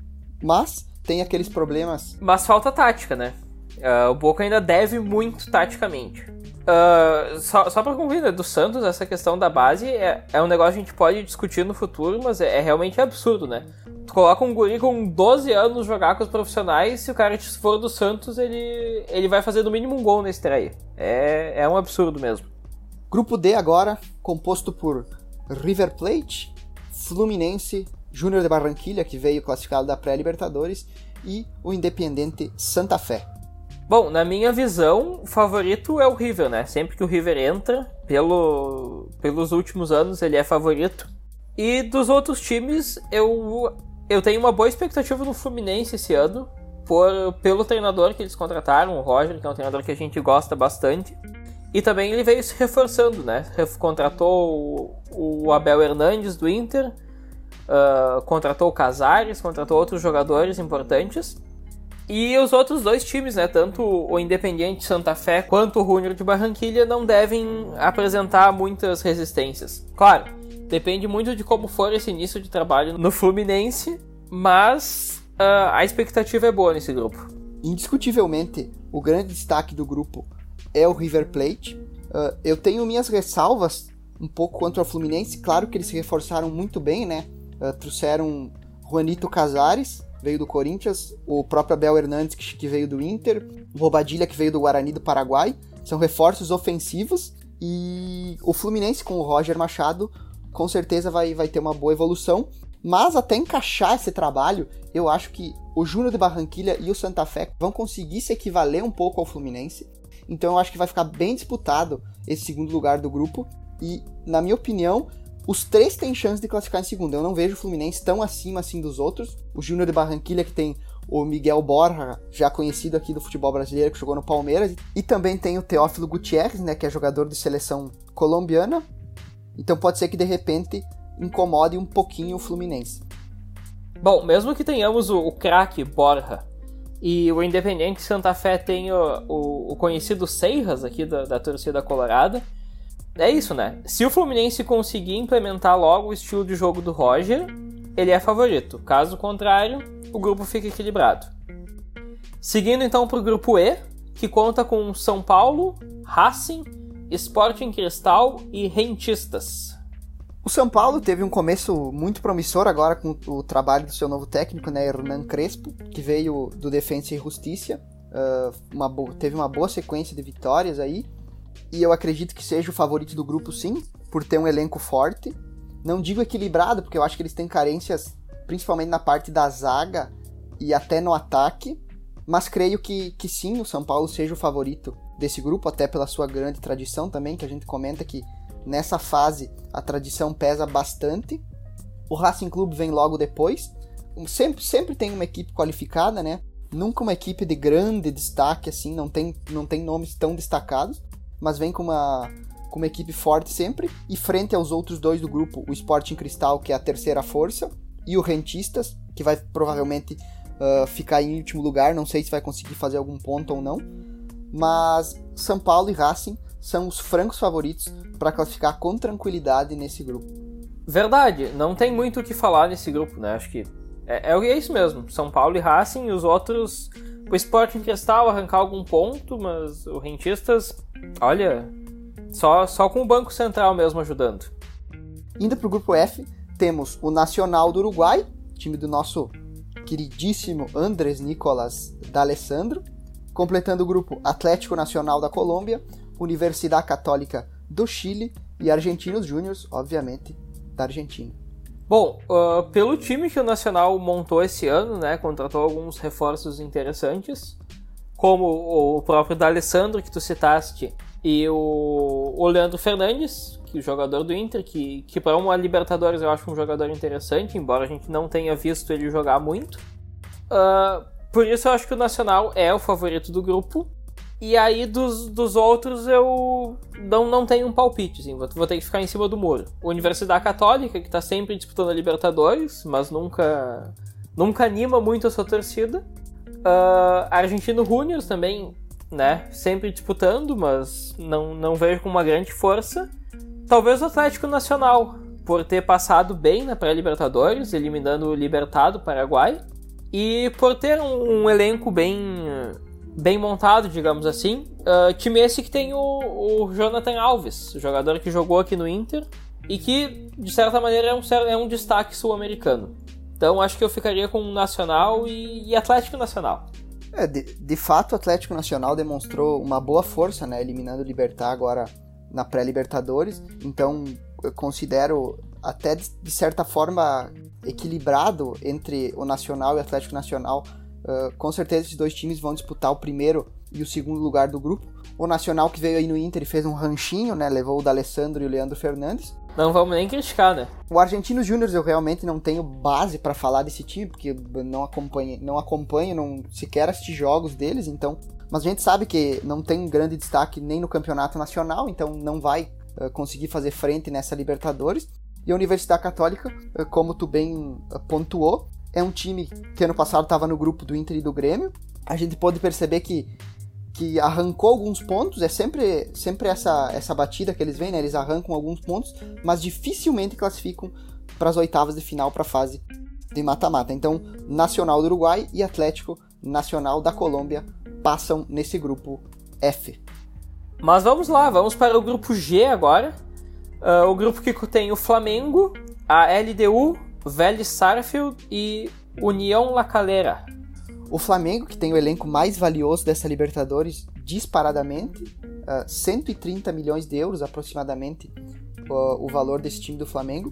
mas 0.44 0.86
tem 1.02 1.22
aqueles 1.22 1.48
problemas. 1.48 2.18
Mas 2.20 2.46
falta 2.46 2.70
tática, 2.70 3.16
né? 3.16 3.34
Uh, 3.78 4.12
o 4.12 4.16
Boca 4.16 4.44
ainda 4.44 4.60
deve 4.60 5.00
muito 5.00 5.50
taticamente. 5.50 6.26
Uh, 6.68 7.40
só 7.40 7.70
só 7.70 7.82
para 7.82 7.96
concluir, 7.96 8.22
né, 8.22 8.30
do 8.30 8.44
Santos, 8.44 8.84
essa 8.84 9.06
questão 9.06 9.40
da 9.40 9.50
base 9.50 9.88
é, 9.88 10.26
é 10.34 10.42
um 10.42 10.48
negócio 10.48 10.74
que 10.74 10.80
a 10.80 10.84
gente 10.84 10.94
pode 10.94 11.24
discutir 11.24 11.64
no 11.64 11.74
futuro, 11.74 12.20
mas 12.22 12.42
é, 12.42 12.58
é 12.58 12.60
realmente 12.60 13.00
absurdo, 13.00 13.48
né? 13.48 13.66
Tu 14.06 14.14
coloca 14.14 14.44
um 14.44 14.54
guri 14.54 14.78
com 14.78 15.08
12 15.08 15.54
anos 15.54 15.88
jogar 15.88 16.16
com 16.16 16.26
os 16.26 16.30
profissionais, 16.30 17.00
se 17.00 17.10
o 17.10 17.16
cara 17.16 17.38
for 17.40 17.78
do 17.78 17.88
Santos, 17.88 18.38
ele, 18.38 19.06
ele 19.08 19.30
vai 19.30 19.42
fazer 19.42 19.64
no 19.64 19.72
mínimo 19.72 19.96
um 19.96 20.04
gol 20.04 20.22
na 20.22 20.30
estreia. 20.30 20.74
É, 20.98 21.54
é 21.56 21.70
um 21.70 21.78
absurdo 21.78 22.20
mesmo. 22.20 22.46
Grupo 23.10 23.38
D 23.38 23.54
agora, 23.54 23.98
composto 24.22 24.74
por 24.74 25.06
River 25.50 25.96
Plate, 25.96 26.54
Fluminense, 26.92 27.88
Júnior 28.12 28.42
de 28.42 28.50
Barranquilha, 28.50 29.06
que 29.06 29.18
veio 29.18 29.42
classificado 29.42 29.88
da 29.88 29.96
pré-Libertadores, 29.96 30.86
e 31.24 31.46
o 31.64 31.74
Independiente 31.74 32.52
Santa 32.58 32.98
Fé. 32.98 33.37
Bom, 33.88 34.10
na 34.10 34.26
minha 34.26 34.52
visão, 34.52 35.22
o 35.24 35.26
favorito 35.26 36.02
é 36.02 36.08
o 36.08 36.14
River, 36.14 36.50
né? 36.50 36.66
Sempre 36.66 36.98
que 36.98 37.04
o 37.04 37.08
River 37.08 37.38
entra, 37.38 37.90
pelo, 38.06 39.10
pelos 39.22 39.52
últimos 39.54 39.92
anos 39.92 40.22
ele 40.22 40.36
é 40.36 40.44
favorito. 40.44 41.08
E 41.58 41.82
dos 41.84 42.10
outros 42.10 42.42
times, 42.42 43.00
eu 43.12 43.74
eu 44.10 44.22
tenho 44.22 44.40
uma 44.40 44.52
boa 44.52 44.70
expectativa 44.70 45.24
no 45.24 45.34
Fluminense 45.34 45.96
esse 45.96 46.14
ano, 46.14 46.48
por, 46.86 47.34
pelo 47.42 47.66
treinador 47.66 48.14
que 48.14 48.24
eles 48.24 48.36
contrataram, 48.36 48.98
o 48.98 49.02
Roger, 49.02 49.40
que 49.40 49.46
é 49.46 49.50
um 49.50 49.54
treinador 49.54 49.84
que 49.84 49.92
a 49.92 49.96
gente 49.96 50.20
gosta 50.22 50.56
bastante. 50.56 51.18
E 51.74 51.82
também 51.82 52.12
ele 52.12 52.24
veio 52.24 52.42
se 52.42 52.56
reforçando, 52.58 53.24
né? 53.24 53.46
Contratou 53.78 54.96
o, 55.12 55.46
o 55.46 55.52
Abel 55.52 55.82
Hernandes 55.82 56.38
do 56.38 56.48
Inter, 56.48 56.88
uh, 57.68 58.22
contratou 58.22 58.70
o 58.70 58.72
Casares, 58.72 59.42
contratou 59.42 59.78
outros 59.78 60.02
jogadores 60.02 60.58
importantes. 60.60 61.38
E 62.10 62.38
os 62.38 62.54
outros 62.54 62.82
dois 62.82 63.04
times, 63.04 63.36
né, 63.36 63.48
tanto 63.48 63.84
o 63.84 64.18
Independiente 64.18 64.86
Santa 64.86 65.14
Fé 65.14 65.42
quanto 65.42 65.82
o 65.82 65.86
Junior 65.86 66.14
de 66.14 66.24
Barranquilha, 66.24 66.86
não 66.86 67.06
devem 67.06 67.68
apresentar 67.78 68.54
muitas 68.54 69.02
resistências. 69.02 69.86
Claro, 69.96 70.38
Depende 70.68 71.08
muito 71.08 71.34
de 71.36 71.44
como 71.44 71.68
for 71.68 71.94
esse 71.94 72.12
início 72.12 72.42
de 72.42 72.50
trabalho 72.50 72.98
no 72.98 73.10
Fluminense, 73.10 74.00
mas 74.30 75.24
uh, 75.40 75.72
a 75.72 75.86
expectativa 75.86 76.46
é 76.48 76.52
boa 76.52 76.74
nesse 76.74 76.92
grupo. 76.92 77.28
Indiscutivelmente, 77.64 78.70
o 78.92 79.02
grande 79.02 79.34
destaque 79.34 79.74
do 79.74 79.86
grupo 79.86 80.26
é 80.74 80.86
o 80.86 80.92
River 80.92 81.30
Plate. 81.30 81.76
Uh, 81.76 82.38
eu 82.44 82.58
tenho 82.58 82.86
minhas 82.86 83.08
ressalvas 83.08 83.88
um 84.20 84.28
pouco 84.28 84.60
contra 84.60 84.82
o 84.82 84.86
Fluminense. 84.86 85.38
Claro 85.38 85.68
que 85.68 85.78
eles 85.78 85.88
se 85.88 85.96
reforçaram 85.96 86.50
muito 86.50 86.82
bem, 86.82 87.06
né? 87.06 87.26
Uh, 87.62 87.72
trouxeram 87.72 88.52
Juanito 88.90 89.30
Casares, 89.30 90.04
veio 90.22 90.40
do 90.40 90.48
Corinthians, 90.48 91.14
o 91.26 91.44
próprio 91.44 91.76
Abel 91.76 91.98
Hernandes, 91.98 92.36
que 92.36 92.68
veio 92.68 92.88
do 92.88 93.02
Inter, 93.02 93.48
o 93.74 93.78
Bobadilha, 93.78 94.28
que 94.28 94.36
veio 94.36 94.52
do 94.52 94.60
Guarani 94.60 94.92
do 94.92 95.02
Paraguai. 95.02 95.56
São 95.84 95.98
reforços 95.98 96.52
ofensivos. 96.52 97.36
E 97.62 98.38
o 98.44 98.54
Fluminense, 98.54 99.04
com 99.04 99.16
o 99.16 99.24
Roger 99.24 99.58
Machado, 99.58 100.12
com 100.52 100.68
certeza 100.68 101.10
vai, 101.10 101.34
vai 101.34 101.48
ter 101.48 101.60
uma 101.60 101.74
boa 101.74 101.94
evolução. 101.94 102.50
Mas 102.84 103.16
até 103.16 103.36
encaixar 103.36 103.96
esse 103.96 104.12
trabalho, 104.12 104.68
eu 104.94 105.10
acho 105.10 105.32
que 105.32 105.54
o 105.76 105.86
Júnior 105.86 106.12
de 106.12 106.18
Barranquilha 106.18 106.78
e 106.80 106.90
o 106.90 106.96
Santa 106.96 107.26
Fé 107.26 107.52
vão 107.60 107.72
conseguir 107.72 108.22
se 108.22 108.34
equivaler 108.34 108.84
um 108.84 108.92
pouco 108.92 109.20
ao 109.20 109.26
Fluminense. 109.26 109.90
Então 110.30 110.54
eu 110.54 110.58
acho 110.60 110.72
que 110.72 110.78
vai 110.78 110.88
ficar 110.88 111.04
bem 111.04 111.36
disputado 111.36 112.02
esse 112.28 112.46
segundo 112.46 112.72
lugar 112.72 113.00
do 113.00 113.10
grupo. 113.10 113.48
E, 113.82 114.04
na 114.26 114.42
minha 114.42 114.56
opinião, 114.56 115.08
os 115.48 115.64
três 115.64 115.96
têm 115.96 116.14
chance 116.14 116.42
de 116.42 116.48
classificar 116.48 116.82
em 116.82 116.84
segundo. 116.84 117.14
Eu 117.14 117.24
não 117.24 117.34
vejo 117.34 117.54
o 117.54 117.58
Fluminense 117.58 118.04
tão 118.04 118.22
acima 118.22 118.60
assim 118.60 118.82
dos 118.82 119.00
outros. 119.00 119.38
O 119.56 119.62
Júnior 119.62 119.88
de 119.88 119.94
Barranquilha, 119.94 120.44
que 120.44 120.52
tem 120.52 120.76
o 121.08 121.24
Miguel 121.24 121.62
Borja, 121.62 122.20
já 122.30 122.50
conhecido 122.50 122.98
aqui 122.98 123.14
do 123.14 123.22
futebol 123.22 123.54
brasileiro, 123.54 123.90
que 123.92 123.98
jogou 123.98 124.14
no 124.14 124.22
Palmeiras. 124.22 124.76
E 124.94 125.02
também 125.02 125.38
tem 125.38 125.58
o 125.58 125.62
Teófilo 125.62 126.06
Gutierrez, 126.06 126.60
né, 126.60 126.76
que 126.76 126.86
é 126.86 126.90
jogador 126.90 127.30
de 127.30 127.36
seleção 127.36 127.90
colombiana. 128.14 128.84
Então 129.58 129.78
pode 129.78 129.98
ser 129.98 130.10
que 130.10 130.18
de 130.18 130.26
repente 130.26 130.84
incomode 131.18 131.78
um 131.78 131.86
pouquinho 131.86 132.36
o 132.36 132.40
Fluminense. 132.40 133.02
Bom, 134.02 134.26
mesmo 134.26 134.54
que 134.54 134.66
tenhamos 134.66 135.10
o, 135.10 135.18
o 135.18 135.32
craque 135.32 135.82
Borja 135.84 136.46
e 137.02 137.32
o 137.32 137.42
Independente 137.42 138.02
Santa 138.02 138.34
Fé 138.34 138.58
tem 138.58 138.92
o, 138.92 139.24
o, 139.30 139.72
o 139.72 139.76
conhecido 139.78 140.28
Seiras 140.28 140.84
aqui 140.84 141.06
da, 141.06 141.24
da 141.24 141.40
torcida 141.40 141.82
colorada, 141.82 142.44
é 143.20 143.30
isso, 143.30 143.54
né? 143.54 143.80
Se 143.86 144.06
o 144.06 144.10
Fluminense 144.10 144.64
conseguir 144.64 145.18
implementar 145.18 145.78
logo 145.78 146.10
o 146.10 146.14
estilo 146.14 146.46
de 146.46 146.56
jogo 146.56 146.82
do 146.82 146.92
Roger, 146.92 147.48
ele 147.96 148.12
é 148.12 148.20
favorito. 148.20 148.80
Caso 148.80 149.18
contrário, 149.18 149.80
o 150.14 150.20
grupo 150.20 150.46
fica 150.46 150.68
equilibrado. 150.68 151.28
Seguindo 152.40 152.84
então 152.84 153.08
para 153.08 153.20
o 153.20 153.24
grupo 153.24 153.58
E, 153.58 153.78
que 154.14 154.28
conta 154.28 154.64
com 154.64 154.94
São 154.94 155.22
Paulo, 155.22 155.76
Racing, 156.06 156.64
Sporting 157.12 157.72
Cristal 157.72 158.42
e 158.52 158.68
Rentistas. 158.68 159.76
O 160.44 160.50
São 160.50 160.70
Paulo 160.70 161.02
teve 161.02 161.24
um 161.24 161.30
começo 161.30 161.92
muito 161.92 162.22
promissor 162.22 162.68
agora 162.68 162.96
com 162.96 163.18
o 163.28 163.44
trabalho 163.44 163.86
do 163.86 163.94
seu 163.94 164.08
novo 164.08 164.26
técnico, 164.26 164.72
né, 164.72 164.88
Hernan 164.88 165.24
Crespo, 165.24 165.74
que 165.92 166.02
veio 166.02 166.50
do 166.56 166.70
Defensa 166.70 167.14
e 167.14 167.18
Justiça. 167.18 167.82
Uh, 168.08 168.56
uma 168.74 168.90
teve 169.20 169.36
uma 169.36 169.50
boa 169.50 169.68
sequência 169.68 170.16
de 170.16 170.22
vitórias 170.22 170.80
aí. 170.80 171.06
E 171.72 171.82
eu 171.82 171.92
acredito 171.92 172.36
que 172.36 172.44
seja 172.44 172.70
o 172.70 172.74
favorito 172.74 173.16
do 173.16 173.24
grupo, 173.24 173.52
sim, 173.52 173.84
por 174.12 174.24
ter 174.24 174.38
um 174.38 174.48
elenco 174.48 174.80
forte. 174.80 175.36
Não 175.84 176.02
digo 176.02 176.22
equilibrado, 176.22 176.82
porque 176.82 176.98
eu 176.98 177.04
acho 177.04 177.16
que 177.16 177.22
eles 177.22 177.34
têm 177.34 177.48
carências, 177.48 178.16
principalmente 178.46 178.90
na 178.90 179.00
parte 179.00 179.32
da 179.32 179.50
zaga 179.50 180.12
e 180.60 180.74
até 180.74 181.00
no 181.00 181.14
ataque. 181.14 181.80
Mas 182.26 182.50
creio 182.50 182.80
que, 182.80 183.12
que 183.12 183.30
sim, 183.30 183.62
o 183.62 183.66
São 183.66 183.84
Paulo 183.84 184.08
seja 184.08 184.34
o 184.34 184.38
favorito 184.38 184.96
desse 185.18 185.42
grupo, 185.42 185.70
até 185.70 185.88
pela 185.88 186.08
sua 186.08 186.28
grande 186.28 186.60
tradição 186.60 187.10
também, 187.10 187.38
que 187.38 187.46
a 187.46 187.50
gente 187.50 187.66
comenta 187.66 188.04
que 188.04 188.22
nessa 188.66 189.00
fase 189.00 189.50
a 189.74 189.82
tradição 189.82 190.34
pesa 190.34 190.66
bastante. 190.66 191.42
O 192.10 192.16
Racing 192.16 192.50
Clube 192.50 192.76
vem 192.76 192.92
logo 192.92 193.18
depois. 193.18 193.72
Sempre, 194.28 194.64
sempre 194.64 194.96
tem 194.96 195.12
uma 195.12 195.24
equipe 195.24 195.54
qualificada, 195.54 196.22
né? 196.22 196.42
Nunca 196.74 197.04
uma 197.04 197.14
equipe 197.14 197.46
de 197.46 197.56
grande 197.56 198.12
destaque, 198.12 198.70
assim, 198.70 198.94
não 198.94 199.08
tem, 199.08 199.34
não 199.52 199.66
tem 199.66 199.84
nomes 199.84 200.16
tão 200.16 200.36
destacados, 200.36 201.02
mas 201.40 201.58
vem 201.58 201.72
com 201.72 201.84
uma, 201.84 202.30
com 202.70 202.80
uma 202.80 202.88
equipe 202.88 203.14
forte 203.14 203.52
sempre. 203.52 203.90
E 204.10 204.16
frente 204.16 204.56
aos 204.56 204.72
outros 204.72 205.00
dois 205.00 205.22
do 205.22 205.28
grupo, 205.28 205.64
o 205.68 205.74
Sporting 205.74 206.16
Cristal, 206.16 206.60
que 206.60 206.72
é 206.72 206.76
a 206.76 206.80
terceira 206.80 207.24
força, 207.24 207.70
e 208.06 208.18
o 208.18 208.22
Rentistas, 208.22 208.98
que 209.16 209.24
vai 209.24 209.36
provavelmente 209.36 210.16
uh, 210.16 210.88
ficar 210.88 211.22
em 211.22 211.38
último 211.38 211.62
lugar. 211.62 211.94
Não 211.94 212.06
sei 212.06 212.24
se 212.24 212.32
vai 212.32 212.42
conseguir 212.42 212.76
fazer 212.76 212.98
algum 212.98 213.18
ponto 213.18 213.54
ou 213.54 213.62
não 213.62 213.78
mas 214.52 215.16
São 215.36 215.60
Paulo 215.60 215.90
e 215.90 215.94
Racing 215.94 216.38
são 216.60 216.88
os 216.88 217.00
francos 217.00 217.40
favoritos 217.40 217.88
para 218.18 218.32
classificar 218.32 218.80
com 218.80 218.98
tranquilidade 218.98 219.76
nesse 219.76 220.04
grupo. 220.04 220.28
Verdade, 220.86 221.50
não 221.50 221.76
tem 221.76 221.92
muito 221.92 222.20
o 222.20 222.24
que 222.24 222.34
falar 222.34 222.68
nesse 222.68 222.92
grupo, 222.92 223.20
né? 223.20 223.34
Acho 223.34 223.52
que 223.52 223.64
é, 224.06 224.32
é, 224.32 224.34
é 224.34 224.58
isso 224.58 224.72
mesmo. 224.72 225.10
São 225.10 225.30
Paulo 225.30 225.58
e 225.58 225.60
Racing 225.60 226.08
e 226.08 226.12
os 226.12 226.24
outros. 226.24 226.90
O 227.30 227.36
Sporting 227.36 227.82
Cristal 227.82 228.30
arrancar 228.30 228.58
algum 228.58 228.84
ponto, 228.84 229.38
mas 229.38 229.86
o 229.86 230.00
Rentistas, 230.00 230.76
olha, 231.20 231.70
só, 232.32 232.66
só 232.66 232.88
com 232.90 233.02
o 233.02 233.08
Banco 233.08 233.34
Central 233.34 233.76
mesmo 233.76 234.00
ajudando. 234.00 234.46
Indo 235.40 235.58
para 235.58 235.68
o 235.68 235.70
grupo 235.70 235.94
F, 235.94 236.26
temos 236.58 236.98
o 237.02 237.12
Nacional 237.12 237.72
do 237.72 237.80
Uruguai, 237.80 238.26
time 238.58 238.78
do 238.78 238.88
nosso 238.88 239.30
queridíssimo 239.86 240.68
Andrés 240.74 241.20
Nicolas 241.20 241.96
D'Alessandro, 242.12 242.84
completando 243.34 243.84
o 243.84 243.88
grupo 243.88 244.20
Atlético 244.24 244.76
Nacional 244.76 245.22
da 245.22 245.30
Colômbia, 245.30 245.84
Universidade 246.20 246.88
Católica 246.88 247.48
do 247.70 247.86
Chile 247.86 248.34
e 248.60 248.72
Argentinos 248.72 249.26
Júniors, 249.26 249.68
obviamente, 249.72 250.36
da 250.74 250.86
Argentina. 250.86 251.47
Bom, 251.88 252.20
uh, 252.30 252.64
pelo 252.72 252.98
time 252.98 253.30
que 253.30 253.40
o 253.40 253.44
Nacional 253.44 253.98
montou 253.98 254.44
esse 254.44 254.68
ano, 254.68 254.98
né, 254.98 255.18
contratou 255.18 255.62
alguns 255.62 255.98
reforços 255.98 256.60
interessantes, 256.60 257.58
como 258.18 258.46
o 258.98 259.02
próprio 259.02 259.38
D'Alessandro 259.38 260.02
que 260.04 260.12
tu 260.12 260.20
citaste 260.20 260.94
e 261.24 261.48
o, 261.48 262.34
o 262.36 262.48
Leandro 262.48 262.78
Fernandes, 262.78 263.58
que 263.66 263.78
é 263.78 263.80
o 263.80 263.84
jogador 263.84 264.24
do 264.24 264.34
Inter, 264.34 264.64
que, 264.64 265.04
que 265.04 265.22
para 265.22 265.38
uma 265.38 265.56
Libertadores 265.56 266.22
eu 266.22 266.30
acho 266.30 266.50
um 266.52 266.56
jogador 266.56 266.90
interessante, 266.90 267.58
embora 267.58 267.86
a 267.86 267.88
gente 267.88 268.12
não 268.12 268.28
tenha 268.28 268.56
visto 268.56 268.92
ele 268.92 269.10
jogar 269.10 269.40
muito. 269.40 269.78
Uh, 270.52 271.06
por 271.32 271.48
isso 271.48 271.68
eu 271.68 271.72
acho 271.72 271.88
que 271.88 271.94
o 271.94 271.98
Nacional 271.98 272.52
é 272.56 272.74
o 272.74 272.80
favorito 272.80 273.32
do 273.32 273.42
grupo. 273.42 273.88
E 274.40 274.56
aí 274.56 274.86
dos, 274.86 275.28
dos 275.28 275.56
outros 275.56 276.08
eu 276.08 276.78
não, 277.00 277.28
não 277.28 277.46
tenho 277.46 277.66
um 277.66 277.72
palpite, 277.72 278.22
assim, 278.22 278.36
vou, 278.36 278.48
vou 278.54 278.68
ter 278.68 278.78
que 278.78 278.86
ficar 278.86 279.02
em 279.02 279.08
cima 279.08 279.28
do 279.28 279.36
muro. 279.36 279.66
Universidade 279.82 280.44
Católica, 280.44 281.00
que 281.00 281.10
tá 281.10 281.22
sempre 281.22 281.56
disputando 281.56 281.90
a 281.90 281.94
Libertadores, 281.94 282.84
mas 282.86 283.10
nunca, 283.10 283.94
nunca 284.36 284.66
anima 284.66 285.02
muito 285.02 285.26
a 285.26 285.32
sua 285.32 285.44
torcida. 285.44 286.06
Uh, 286.58 287.28
Argentino 287.32 287.84
Juniors 287.84 288.28
também, 288.28 288.76
né, 289.10 289.48
sempre 289.52 289.92
disputando, 289.92 290.56
mas 290.56 291.16
não, 291.18 291.56
não 291.56 291.74
vejo 291.74 292.02
com 292.02 292.10
uma 292.10 292.24
grande 292.24 292.52
força. 292.52 293.10
Talvez 293.68 294.04
o 294.04 294.06
Atlético 294.06 294.46
Nacional, 294.46 295.16
por 295.46 295.64
ter 295.64 295.82
passado 295.82 296.36
bem 296.36 296.64
na 296.64 296.76
pré-Libertadores, 296.76 297.74
eliminando 297.74 298.28
o 298.28 298.36
Libertado 298.36 299.00
Paraguai, 299.00 299.60
e 300.14 300.52
por 300.60 300.76
ter 300.76 301.02
um, 301.02 301.44
um 301.44 301.50
elenco 301.50 301.90
bem 301.90 302.18
bem 303.18 303.38
montado, 303.38 303.90
digamos 303.90 304.26
assim. 304.28 304.68
Uh, 304.82 305.12
time 305.18 305.40
esse 305.40 305.64
que 305.64 305.72
tem 305.72 305.94
o, 305.94 305.98
o, 305.98 306.74
Jonathan 306.74 307.20
Alves, 307.20 307.74
jogador 307.76 308.20
que 308.20 308.30
jogou 308.30 308.60
aqui 308.60 308.76
no 308.76 308.88
Inter 308.88 309.26
e 309.68 309.80
que, 309.80 310.30
de 310.38 310.52
certa 310.52 310.80
maneira, 310.80 311.08
é 311.08 311.14
um, 311.14 311.22
é 311.48 311.58
um 311.58 311.68
destaque 311.68 312.16
sul-americano. 312.16 312.96
Então 313.36 313.62
acho 313.62 313.78
que 313.78 313.84
eu 313.84 313.90
ficaria 313.90 314.28
com 314.28 314.42
Nacional 314.52 315.28
e, 315.28 315.70
e 315.70 315.76
Atlético 315.76 316.16
Nacional. 316.16 316.68
É, 317.12 317.26
de, 317.26 317.44
de 317.44 317.76
fato, 317.76 318.12
o 318.12 318.16
Atlético 318.16 318.54
Nacional 318.54 318.96
demonstrou 318.96 319.62
uma 319.62 319.82
boa 319.82 320.04
força, 320.04 320.46
né, 320.46 320.62
eliminando 320.62 321.02
o 321.02 321.06
Libertar 321.06 321.52
agora 321.52 321.86
na 322.32 322.46
pré-Libertadores. 322.46 323.42
Então 323.64 324.06
eu 324.44 324.52
considero 324.52 325.40
até 325.64 325.96
de 325.96 326.32
certa 326.32 326.64
forma 326.64 327.32
equilibrado 327.66 328.56
entre 328.62 329.12
o 329.18 329.26
Nacional 329.26 329.76
e 329.76 329.78
o 329.78 329.82
Atlético 329.82 330.14
Nacional 330.14 330.64
Uh, 331.08 331.32
com 331.38 331.52
certeza 331.52 331.86
esses 331.86 331.96
dois 331.96 332.14
times 332.14 332.40
vão 332.40 332.54
disputar 332.54 332.92
o 332.92 332.98
primeiro 332.98 333.48
e 333.72 333.82
o 333.82 333.86
segundo 333.86 334.20
lugar 334.20 334.48
do 334.50 334.60
grupo. 334.60 334.86
O 335.18 335.26
Nacional 335.26 335.70
que 335.70 335.80
veio 335.80 335.98
aí 335.98 336.08
no 336.08 336.18
Inter 336.18 336.44
e 336.44 336.46
fez 336.46 336.66
um 336.66 336.74
ranchinho, 336.74 337.34
né? 337.34 337.50
Levou 337.50 337.80
o 337.80 337.82
D'Alessandro 337.82 338.44
e 338.44 338.46
o 338.46 338.50
Leandro 338.50 338.76
Fernandes. 338.76 339.36
Não 339.58 339.74
vamos 339.74 339.96
nem 339.96 340.08
criticar, 340.08 340.56
né? 340.56 340.68
O 340.88 341.00
Argentino 341.00 341.42
Júnior 341.42 341.70
eu 341.74 341.82
realmente 341.82 342.26
não 342.26 342.40
tenho 342.40 342.62
base 342.62 343.18
para 343.18 343.34
falar 343.34 343.64
desse 343.64 343.82
time, 343.82 344.06
porque 344.06 344.32
não 344.64 344.84
acompanho, 344.84 345.40
não 345.42 345.58
acompanho, 345.58 346.16
não 346.16 346.44
sequer 346.52 346.90
assisti 346.90 347.14
jogos 347.14 347.56
deles, 347.56 347.88
então. 347.88 348.20
Mas 348.52 348.62
a 348.62 348.70
gente 348.70 348.84
sabe 348.84 349.08
que 349.08 349.42
não 349.44 349.64
tem 349.64 349.90
grande 349.90 350.16
destaque 350.16 350.62
nem 350.62 350.80
no 350.80 350.88
campeonato 350.88 351.40
nacional, 351.40 351.90
então 351.90 352.14
não 352.14 352.40
vai 352.40 352.70
uh, 353.02 353.10
conseguir 353.10 353.48
fazer 353.48 353.72
frente 353.72 354.12
nessa 354.12 354.36
Libertadores. 354.36 355.08
E 355.46 355.52
a 355.52 355.56
Universidade 355.56 356.04
Católica, 356.04 356.54
uh, 356.80 356.86
como 356.86 357.16
tu 357.16 357.26
bem 357.26 357.78
pontuou, 358.08 358.70
é 358.98 359.04
um 359.04 359.12
time 359.12 359.48
que 359.76 359.84
ano 359.84 359.94
passado 359.94 360.24
estava 360.24 360.48
no 360.48 360.58
grupo 360.58 360.84
do 360.84 360.96
Inter 360.96 361.18
e 361.18 361.22
do 361.22 361.32
Grêmio. 361.32 361.72
A 362.04 362.16
gente 362.16 362.36
pode 362.36 362.60
perceber 362.60 363.02
que, 363.02 363.28
que 363.94 364.20
arrancou 364.20 364.72
alguns 364.72 365.04
pontos, 365.04 365.44
é 365.44 365.48
sempre, 365.48 366.10
sempre 366.16 366.48
essa, 366.48 366.90
essa 366.92 367.14
batida 367.14 367.54
que 367.54 367.62
eles 367.62 367.78
vêm, 367.78 367.92
né? 367.92 368.00
Eles 368.00 368.16
arrancam 368.16 368.56
alguns 368.56 368.80
pontos, 368.80 369.14
mas 369.44 369.62
dificilmente 369.62 370.36
classificam 370.36 370.92
para 371.38 371.52
as 371.52 371.58
oitavas 371.58 371.94
de 371.94 372.02
final 372.02 372.32
para 372.32 372.42
a 372.42 372.46
fase 372.46 372.82
de 373.32 373.44
mata-mata. 373.44 373.94
Então, 373.94 374.20
Nacional 374.48 375.00
do 375.00 375.06
Uruguai 375.06 375.48
e 375.54 375.62
Atlético 375.62 376.18
Nacional 376.42 377.00
da 377.00 377.12
Colômbia 377.12 377.64
passam 378.02 378.48
nesse 378.50 378.80
grupo 378.80 379.22
F. 379.62 380.02
Mas 380.82 381.04
vamos 381.04 381.28
lá, 381.28 381.52
vamos 381.52 381.76
para 381.76 381.96
o 381.96 382.02
grupo 382.02 382.34
G 382.34 382.66
agora. 382.66 383.14
Uh, 383.80 384.10
o 384.10 384.16
grupo 384.16 384.42
que 384.42 384.54
tem 384.66 384.92
o 384.92 384.96
Flamengo, 384.96 385.72
a 386.10 386.26
LDU, 386.40 386.98
Vélez 387.28 387.68
Sarfield 387.68 388.48
e 388.52 388.90
União 389.22 389.74
La 389.74 389.84
Calera. 389.84 390.46
O 391.10 391.18
Flamengo, 391.18 391.66
que 391.66 391.78
tem 391.78 391.94
o 391.94 391.98
elenco 391.98 392.28
mais 392.28 392.58
valioso 392.58 393.06
dessa 393.06 393.28
Libertadores, 393.28 394.06
disparadamente, 394.24 395.24
uh, 395.24 395.84
ah, 395.84 395.86
130 395.88 396.72
milhões 396.74 397.06
de 397.06 397.16
euros 397.16 397.42
aproximadamente 397.42 398.32
uh, 398.90 399.24
o 399.24 399.28
valor 399.28 399.62
desse 399.62 399.80
time 399.80 399.98
do 399.98 400.06
Flamengo. 400.06 400.52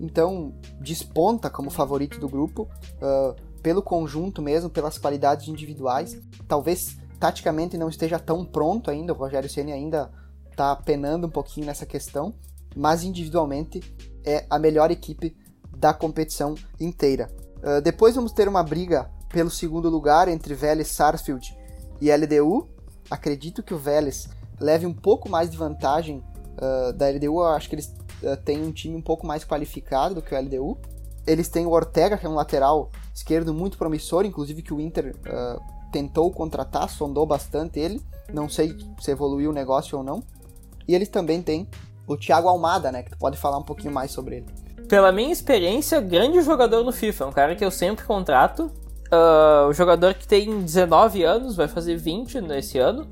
Então, 0.00 0.54
desponta 0.80 1.48
como 1.48 1.70
favorito 1.70 2.18
do 2.18 2.28
grupo, 2.28 2.68
uh, 2.96 3.34
pelo 3.62 3.80
conjunto 3.80 4.42
mesmo, 4.42 4.68
pelas 4.68 4.98
qualidades 4.98 5.48
individuais. 5.48 6.20
Talvez 6.48 6.96
taticamente 7.18 7.78
não 7.78 7.88
esteja 7.88 8.18
tão 8.18 8.44
pronto 8.44 8.90
ainda, 8.90 9.12
o 9.12 9.16
Rogério 9.16 9.48
Ceni 9.48 9.72
ainda 9.72 10.10
está 10.50 10.74
penando 10.74 11.26
um 11.26 11.30
pouquinho 11.30 11.66
nessa 11.66 11.86
questão, 11.86 12.34
mas 12.74 13.04
individualmente 13.04 13.80
é 14.24 14.44
a 14.50 14.58
melhor 14.58 14.90
equipe 14.90 15.36
da 15.78 15.92
competição 15.92 16.54
inteira. 16.80 17.30
Uh, 17.58 17.80
depois 17.80 18.14
vamos 18.14 18.32
ter 18.32 18.48
uma 18.48 18.62
briga 18.62 19.10
pelo 19.28 19.50
segundo 19.50 19.88
lugar 19.88 20.28
entre 20.28 20.54
Vélez 20.54 20.88
Sarsfield 20.88 21.56
e 22.00 22.10
LDU. 22.10 22.68
Acredito 23.10 23.62
que 23.62 23.74
o 23.74 23.78
Vélez 23.78 24.28
leve 24.58 24.86
um 24.86 24.94
pouco 24.94 25.28
mais 25.28 25.50
de 25.50 25.56
vantagem 25.56 26.22
uh, 26.56 26.92
da 26.92 27.08
LDU. 27.08 27.40
Eu 27.40 27.46
acho 27.46 27.68
que 27.68 27.74
eles 27.74 27.94
uh, 28.22 28.36
têm 28.44 28.62
um 28.62 28.72
time 28.72 28.96
um 28.96 29.02
pouco 29.02 29.26
mais 29.26 29.44
qualificado 29.44 30.14
do 30.14 30.22
que 30.22 30.34
o 30.34 30.40
LDU. 30.40 30.78
Eles 31.26 31.48
têm 31.48 31.66
o 31.66 31.70
Ortega, 31.70 32.16
que 32.16 32.24
é 32.24 32.28
um 32.28 32.34
lateral 32.34 32.90
esquerdo 33.14 33.52
muito 33.52 33.76
promissor, 33.76 34.24
inclusive 34.24 34.62
que 34.62 34.72
o 34.72 34.80
Inter 34.80 35.16
tentou 35.90 36.30
contratar, 36.30 36.88
sondou 36.88 37.26
bastante 37.26 37.80
ele. 37.80 38.00
Não 38.32 38.48
sei 38.48 38.76
se 39.00 39.10
evoluiu 39.10 39.50
o 39.50 39.52
negócio 39.52 39.98
ou 39.98 40.04
não. 40.04 40.22
E 40.86 40.94
eles 40.94 41.08
também 41.08 41.42
têm 41.42 41.68
o 42.06 42.16
Thiago 42.16 42.46
Almada, 42.46 42.92
né? 42.92 43.02
Que 43.02 43.10
tu 43.10 43.18
pode 43.18 43.36
falar 43.36 43.58
um 43.58 43.64
pouquinho 43.64 43.92
mais 43.92 44.12
sobre 44.12 44.36
ele 44.36 44.65
pela 44.88 45.12
minha 45.12 45.32
experiência, 45.32 46.00
grande 46.00 46.40
jogador 46.42 46.84
no 46.84 46.92
FIFA. 46.92 47.24
É 47.24 47.26
um 47.26 47.32
cara 47.32 47.56
que 47.56 47.64
eu 47.64 47.70
sempre 47.70 48.04
contrato. 48.04 48.70
Uh, 49.12 49.68
o 49.68 49.72
jogador 49.72 50.14
que 50.14 50.26
tem 50.26 50.60
19 50.60 51.22
anos, 51.22 51.56
vai 51.56 51.68
fazer 51.68 51.96
20 51.96 52.40
nesse 52.40 52.78
ano. 52.78 53.06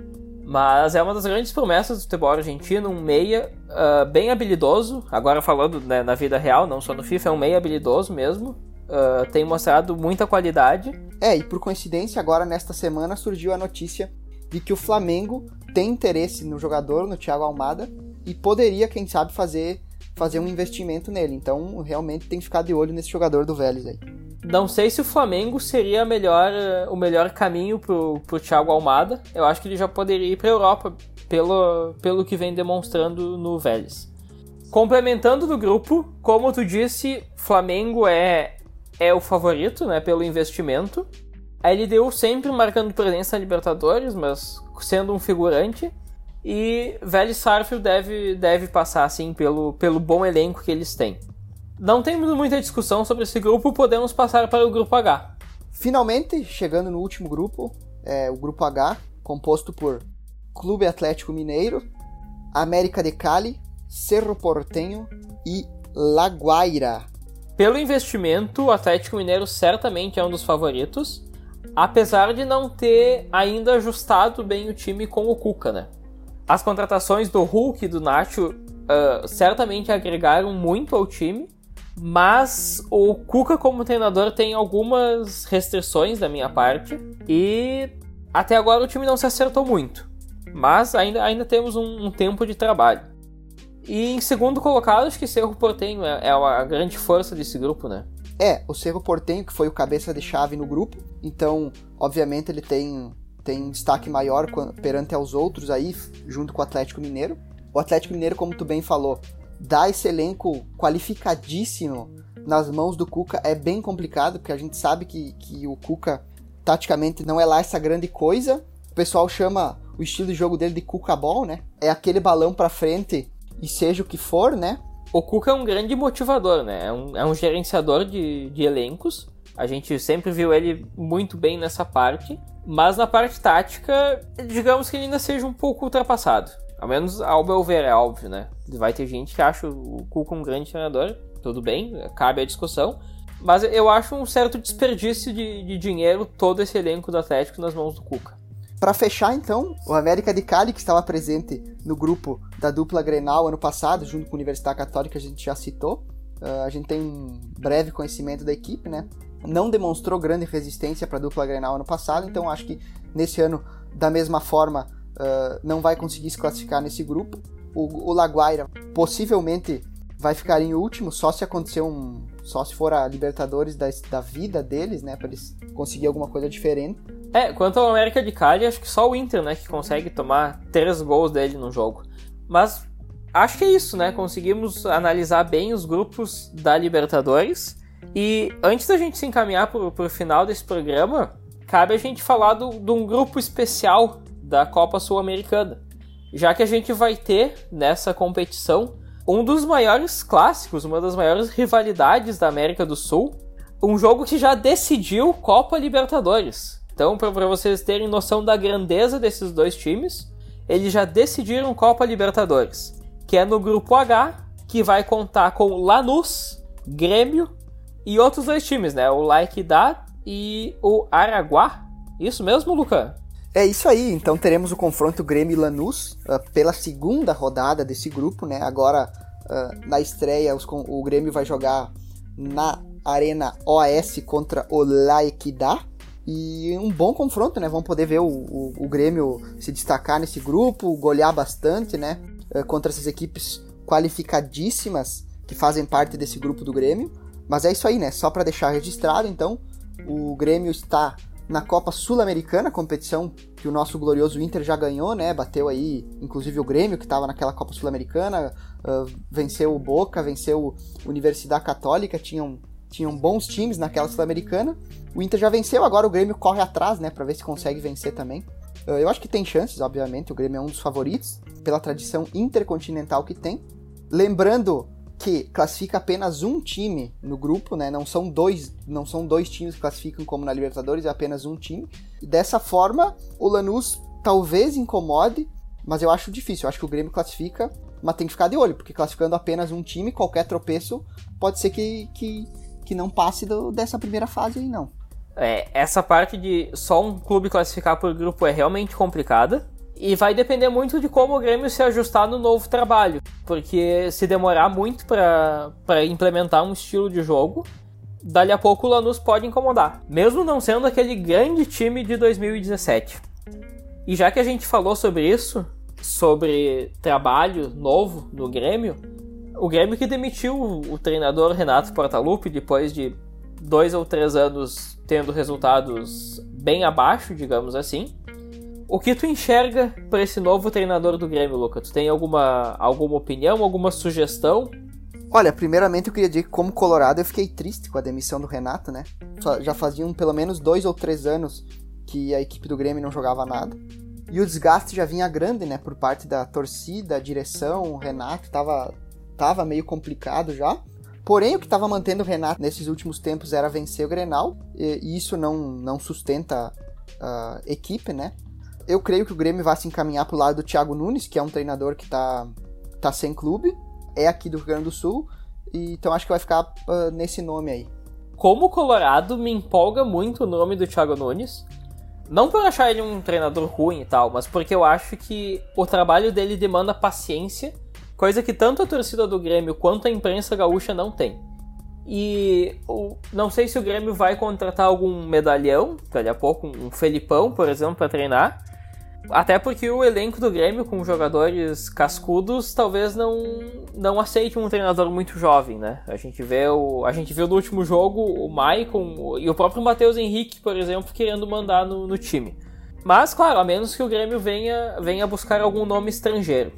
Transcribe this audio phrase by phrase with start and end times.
[0.46, 5.02] Mas é uma das grandes promessas do futebol argentino, um meia uh, bem habilidoso.
[5.10, 8.50] Agora falando né, na vida real, não só no FIFA, é um meia habilidoso mesmo.
[8.84, 10.92] Uh, tem mostrado muita qualidade.
[11.20, 14.12] É, e por coincidência, agora nesta semana surgiu a notícia
[14.50, 17.90] de que o Flamengo tem interesse no jogador, no Thiago Almada,
[18.26, 19.80] e poderia, quem sabe, fazer
[20.14, 21.34] fazer um investimento nele.
[21.34, 23.98] Então, realmente tem que ficar de olho nesse jogador do Vélez aí.
[24.44, 26.52] Não sei se o Flamengo seria melhor,
[26.90, 29.22] o melhor caminho pro, pro Thiago Almada.
[29.34, 30.94] Eu acho que ele já poderia ir para Europa
[31.28, 34.12] pelo, pelo que vem demonstrando no Vélez.
[34.70, 38.56] Complementando do grupo, como tu disse, Flamengo é,
[38.98, 41.06] é o favorito, né, pelo investimento.
[41.62, 45.90] A LDU sempre marcando presença na Libertadores, mas sendo um figurante.
[46.44, 51.18] E Vélez Sarfield deve, deve passar, assim, pelo, pelo bom elenco que eles têm.
[51.80, 55.36] Não temos muita discussão sobre esse grupo, podemos passar para o grupo H.
[55.72, 60.02] Finalmente, chegando no último grupo, é, o grupo H, composto por
[60.54, 61.82] Clube Atlético Mineiro,
[62.54, 65.08] América de Cali, Cerro Portenho
[65.46, 67.06] e La Guaira.
[67.56, 71.24] Pelo investimento, o Atlético Mineiro certamente é um dos favoritos,
[71.74, 75.88] apesar de não ter ainda ajustado bem o time com o Cuca, né?
[76.46, 81.48] As contratações do Hulk e do Nacho uh, certamente agregaram muito ao time,
[81.98, 87.88] mas o Cuca como treinador tem algumas restrições da minha parte e
[88.32, 90.08] até agora o time não se acertou muito.
[90.52, 93.02] Mas ainda, ainda temos um, um tempo de trabalho.
[93.86, 97.88] E em segundo colocado, acho que Cerro Portenho é, é a grande força desse grupo,
[97.88, 98.04] né?
[98.38, 102.60] É, o Cerro Portenho, que foi o cabeça de chave no grupo, então, obviamente, ele
[102.60, 103.12] tem,
[103.44, 104.46] tem um destaque maior
[104.80, 105.94] perante aos outros aí,
[106.26, 107.36] junto com o Atlético Mineiro.
[107.72, 109.20] O Atlético Mineiro, como tu bem falou,
[109.60, 112.10] dá esse elenco qualificadíssimo
[112.46, 116.22] nas mãos do Cuca é bem complicado, porque a gente sabe que, que o Cuca,
[116.64, 118.64] taticamente, não é lá essa grande coisa.
[118.90, 121.60] O pessoal chama o estilo de jogo dele de Cuca Ball, né?
[121.80, 123.30] É aquele balão para frente
[123.60, 124.78] e seja o que for, né?
[125.12, 126.86] O Cuca é um grande motivador, né?
[126.86, 129.28] É um, é um gerenciador de, de elencos.
[129.56, 132.38] A gente sempre viu ele muito bem nessa parte.
[132.66, 136.50] Mas na parte tática, digamos que ele ainda seja um pouco ultrapassado.
[136.78, 138.48] Ao menos ao meu ver, é óbvio, né?
[138.68, 142.98] Vai ter gente que acha o Cuca um grande treinador, tudo bem, cabe a discussão.
[143.40, 147.74] Mas eu acho um certo desperdício de, de dinheiro todo esse elenco do Atlético nas
[147.74, 148.34] mãos do Cuca.
[148.80, 153.46] Para fechar, então, o América de Cali, que estava presente no grupo da dupla Grenal
[153.46, 156.06] ano passado, junto com a Universidade Católica, a gente já citou.
[156.40, 159.06] Uh, a gente tem um breve conhecimento da equipe, né?
[159.46, 162.78] Não demonstrou grande resistência para a dupla Grenal ano passado, então acho que
[163.14, 163.62] nesse ano,
[163.94, 167.38] da mesma forma, uh, não vai conseguir se classificar nesse grupo.
[167.74, 169.82] O, o Laguaira possivelmente
[170.18, 172.26] vai ficar em último, só se acontecer um.
[172.42, 175.16] Só se for a Libertadores da, da vida deles, né?
[175.16, 177.00] Para eles conseguir alguma coisa diferente.
[177.32, 180.60] É, quanto ao América de Cali, acho que só o Inter, né, que consegue tomar
[180.70, 182.04] três gols dele no jogo.
[182.46, 182.86] Mas
[183.32, 184.12] acho que é isso, né?
[184.12, 187.76] Conseguimos analisar bem os grupos da Libertadores.
[188.14, 191.34] E antes da gente se encaminhar para o final desse programa,
[191.66, 195.80] cabe a gente falar do, de um grupo especial da Copa Sul-Americana.
[196.32, 201.50] Já que a gente vai ter nessa competição um dos maiores clássicos, uma das maiores
[201.50, 203.34] rivalidades da América do Sul,
[203.82, 206.82] um jogo que já decidiu Copa Libertadores.
[206.92, 210.32] Então, para vocês terem noção da grandeza desses dois times,
[210.68, 212.94] eles já decidiram Copa Libertadores,
[213.26, 217.50] que é no grupo H, que vai contar com Lanús, Grêmio
[218.04, 219.10] e outros dois times, né?
[219.10, 221.84] O Laikidá e o Araguá.
[222.18, 223.16] Isso mesmo, Luca?
[223.54, 228.08] É isso aí, então teremos o confronto Grêmio e Lanús uh, pela segunda rodada desse
[228.08, 228.60] grupo, né?
[228.60, 229.12] Agora,
[229.44, 231.92] uh, na estreia, os, o Grêmio vai jogar
[232.36, 235.84] na Arena OAS contra o Laikidá.
[236.26, 237.68] E um bom confronto, né?
[237.68, 242.18] Vamos poder ver o, o, o Grêmio se destacar nesse grupo, golear bastante, né?
[242.50, 247.12] Eh, contra essas equipes qualificadíssimas que fazem parte desse grupo do Grêmio.
[247.48, 248.10] Mas é isso aí, né?
[248.10, 249.58] Só para deixar registrado, então,
[250.06, 251.16] o Grêmio está
[251.48, 255.34] na Copa Sul-Americana, competição que o nosso glorioso Inter já ganhou, né?
[255.34, 260.74] Bateu aí, inclusive o Grêmio, que estava naquela Copa Sul-Americana, uh, venceu o Boca, venceu
[261.04, 262.58] a Universidade Católica, tinham,
[262.90, 264.76] tinham bons times naquela Sul-Americana.
[265.14, 268.14] O Inter já venceu, agora o Grêmio corre atrás, né, para ver se consegue vencer
[268.14, 268.44] também.
[268.86, 273.24] Eu acho que tem chances, obviamente, o Grêmio é um dos favoritos, pela tradição intercontinental
[273.24, 273.64] que tem.
[274.10, 274.86] Lembrando
[275.24, 277.90] que classifica apenas um time no grupo, né?
[277.90, 281.56] Não são dois, não são dois times que classificam como na Libertadores, é apenas um
[281.56, 281.88] time.
[282.22, 285.48] Dessa forma, o Lanús talvez incomode,
[285.82, 286.66] mas eu acho difícil.
[286.66, 289.72] Eu acho que o Grêmio classifica, mas tem que ficar de olho, porque classificando apenas
[289.72, 291.02] um time, qualquer tropeço
[291.40, 292.46] pode ser que, que,
[292.84, 294.90] que não passe do, dessa primeira fase aí, não.
[295.34, 299.66] É, essa parte de só um clube classificar por grupo é realmente complicada.
[300.06, 303.22] E vai depender muito de como o Grêmio se ajustar no novo trabalho.
[303.46, 307.66] Porque se demorar muito para implementar um estilo de jogo,
[308.22, 310.02] dali a pouco o Lanús pode incomodar.
[310.06, 313.18] Mesmo não sendo aquele grande time de 2017.
[314.06, 315.64] E já que a gente falou sobre isso,
[316.02, 318.96] sobre trabalho novo no Grêmio,
[319.56, 323.16] o Grêmio que demitiu o treinador Renato Portaluppi depois de
[323.58, 328.14] dois ou três anos tendo resultados bem abaixo, digamos assim.
[328.94, 331.80] O que tu enxerga para esse novo treinador do Grêmio, Luca?
[331.80, 334.70] Tu tem alguma, alguma opinião, alguma sugestão?
[335.32, 338.46] Olha, primeiramente eu queria dizer que como colorado eu fiquei triste com a demissão do
[338.46, 339.02] Renato, né?
[339.62, 341.66] Já faziam pelo menos dois ou três anos
[342.06, 343.76] que a equipe do Grêmio não jogava nada.
[344.30, 345.76] E o desgaste já vinha grande, né?
[345.76, 348.94] Por parte da torcida, direção, o Renato tava,
[349.36, 350.78] tava meio complicado já.
[351.24, 355.16] Porém, o que estava mantendo o Renato nesses últimos tempos era vencer o Grenal, e
[355.16, 356.72] isso não, não sustenta
[357.20, 358.34] a equipe, né?
[358.86, 361.42] Eu creio que o Grêmio vai se encaminhar pro lado do Thiago Nunes, que é
[361.42, 362.46] um treinador que tá,
[363.00, 363.74] tá sem clube,
[364.16, 365.28] é aqui do Rio Grande do Sul,
[365.72, 367.88] e, então acho que vai ficar uh, nesse nome aí.
[368.36, 371.66] Como Colorado, me empolga muito o nome do Thiago Nunes.
[372.28, 375.86] Não por achar ele um treinador ruim e tal, mas porque eu acho que o
[375.86, 377.72] trabalho dele demanda paciência,
[378.16, 381.38] coisa que tanto a torcida do Grêmio quanto a imprensa gaúcha não tem.
[382.06, 386.90] E o, não sei se o Grêmio vai contratar algum medalhão, daqui a pouco, um
[386.90, 388.62] Felipão, por exemplo, para treinar.
[389.30, 393.42] Até porque o elenco do Grêmio, com jogadores cascudos, talvez não,
[393.94, 396.02] não aceite um treinador muito jovem, né?
[396.06, 399.82] A gente vê o, a gente viu no último jogo o Maicon e o próprio
[399.82, 402.56] Matheus Henrique, por exemplo, querendo mandar no, no time.
[403.02, 406.72] Mas, claro, a menos que o Grêmio venha, venha buscar algum nome estrangeiro.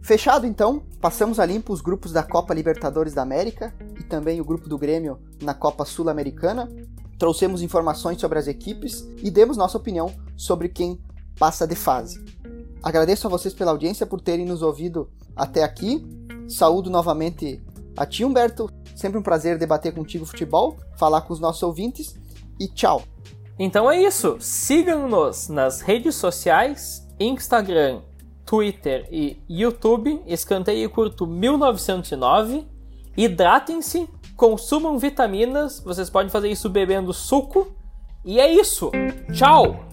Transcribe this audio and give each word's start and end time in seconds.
Fechado 0.00 0.46
então, 0.46 0.82
passamos 1.00 1.38
a 1.38 1.46
limpo 1.46 1.72
os 1.72 1.80
grupos 1.80 2.12
da 2.12 2.24
Copa 2.24 2.52
Libertadores 2.52 3.14
da 3.14 3.22
América 3.22 3.72
e 3.98 4.02
também 4.02 4.40
o 4.40 4.44
grupo 4.44 4.68
do 4.68 4.76
Grêmio 4.76 5.18
na 5.40 5.54
Copa 5.54 5.84
Sul-Americana. 5.84 6.68
Trouxemos 7.16 7.62
informações 7.62 8.20
sobre 8.20 8.38
as 8.38 8.48
equipes 8.48 9.08
e 9.22 9.30
demos 9.30 9.56
nossa 9.56 9.78
opinião 9.78 10.12
sobre 10.36 10.68
quem 10.68 11.00
passa 11.42 11.66
de 11.66 11.74
fase. 11.74 12.24
Agradeço 12.80 13.26
a 13.26 13.30
vocês 13.30 13.52
pela 13.52 13.72
audiência, 13.72 14.06
por 14.06 14.20
terem 14.20 14.46
nos 14.46 14.62
ouvido 14.62 15.10
até 15.34 15.64
aqui. 15.64 16.06
Saúdo 16.48 16.88
novamente 16.88 17.60
a 17.96 18.06
ti, 18.06 18.24
Humberto. 18.24 18.70
Sempre 18.94 19.18
um 19.18 19.24
prazer 19.24 19.58
debater 19.58 19.92
contigo 19.92 20.24
futebol, 20.24 20.76
falar 20.96 21.22
com 21.22 21.32
os 21.32 21.40
nossos 21.40 21.60
ouvintes 21.64 22.14
e 22.60 22.68
tchau. 22.68 23.02
Então 23.58 23.90
é 23.90 24.00
isso. 24.00 24.36
Sigam-nos 24.38 25.48
nas 25.48 25.80
redes 25.80 26.14
sociais, 26.14 27.04
Instagram, 27.18 28.02
Twitter 28.46 29.08
e 29.10 29.42
YouTube, 29.48 30.22
Escanteio 30.24 30.88
Curto 30.90 31.26
1909. 31.26 32.64
Hidratem-se, 33.16 34.08
consumam 34.36 34.96
vitaminas, 34.96 35.80
vocês 35.80 36.08
podem 36.08 36.30
fazer 36.30 36.52
isso 36.52 36.70
bebendo 36.70 37.12
suco. 37.12 37.74
E 38.24 38.38
é 38.38 38.48
isso! 38.48 38.92
Tchau! 39.32 39.88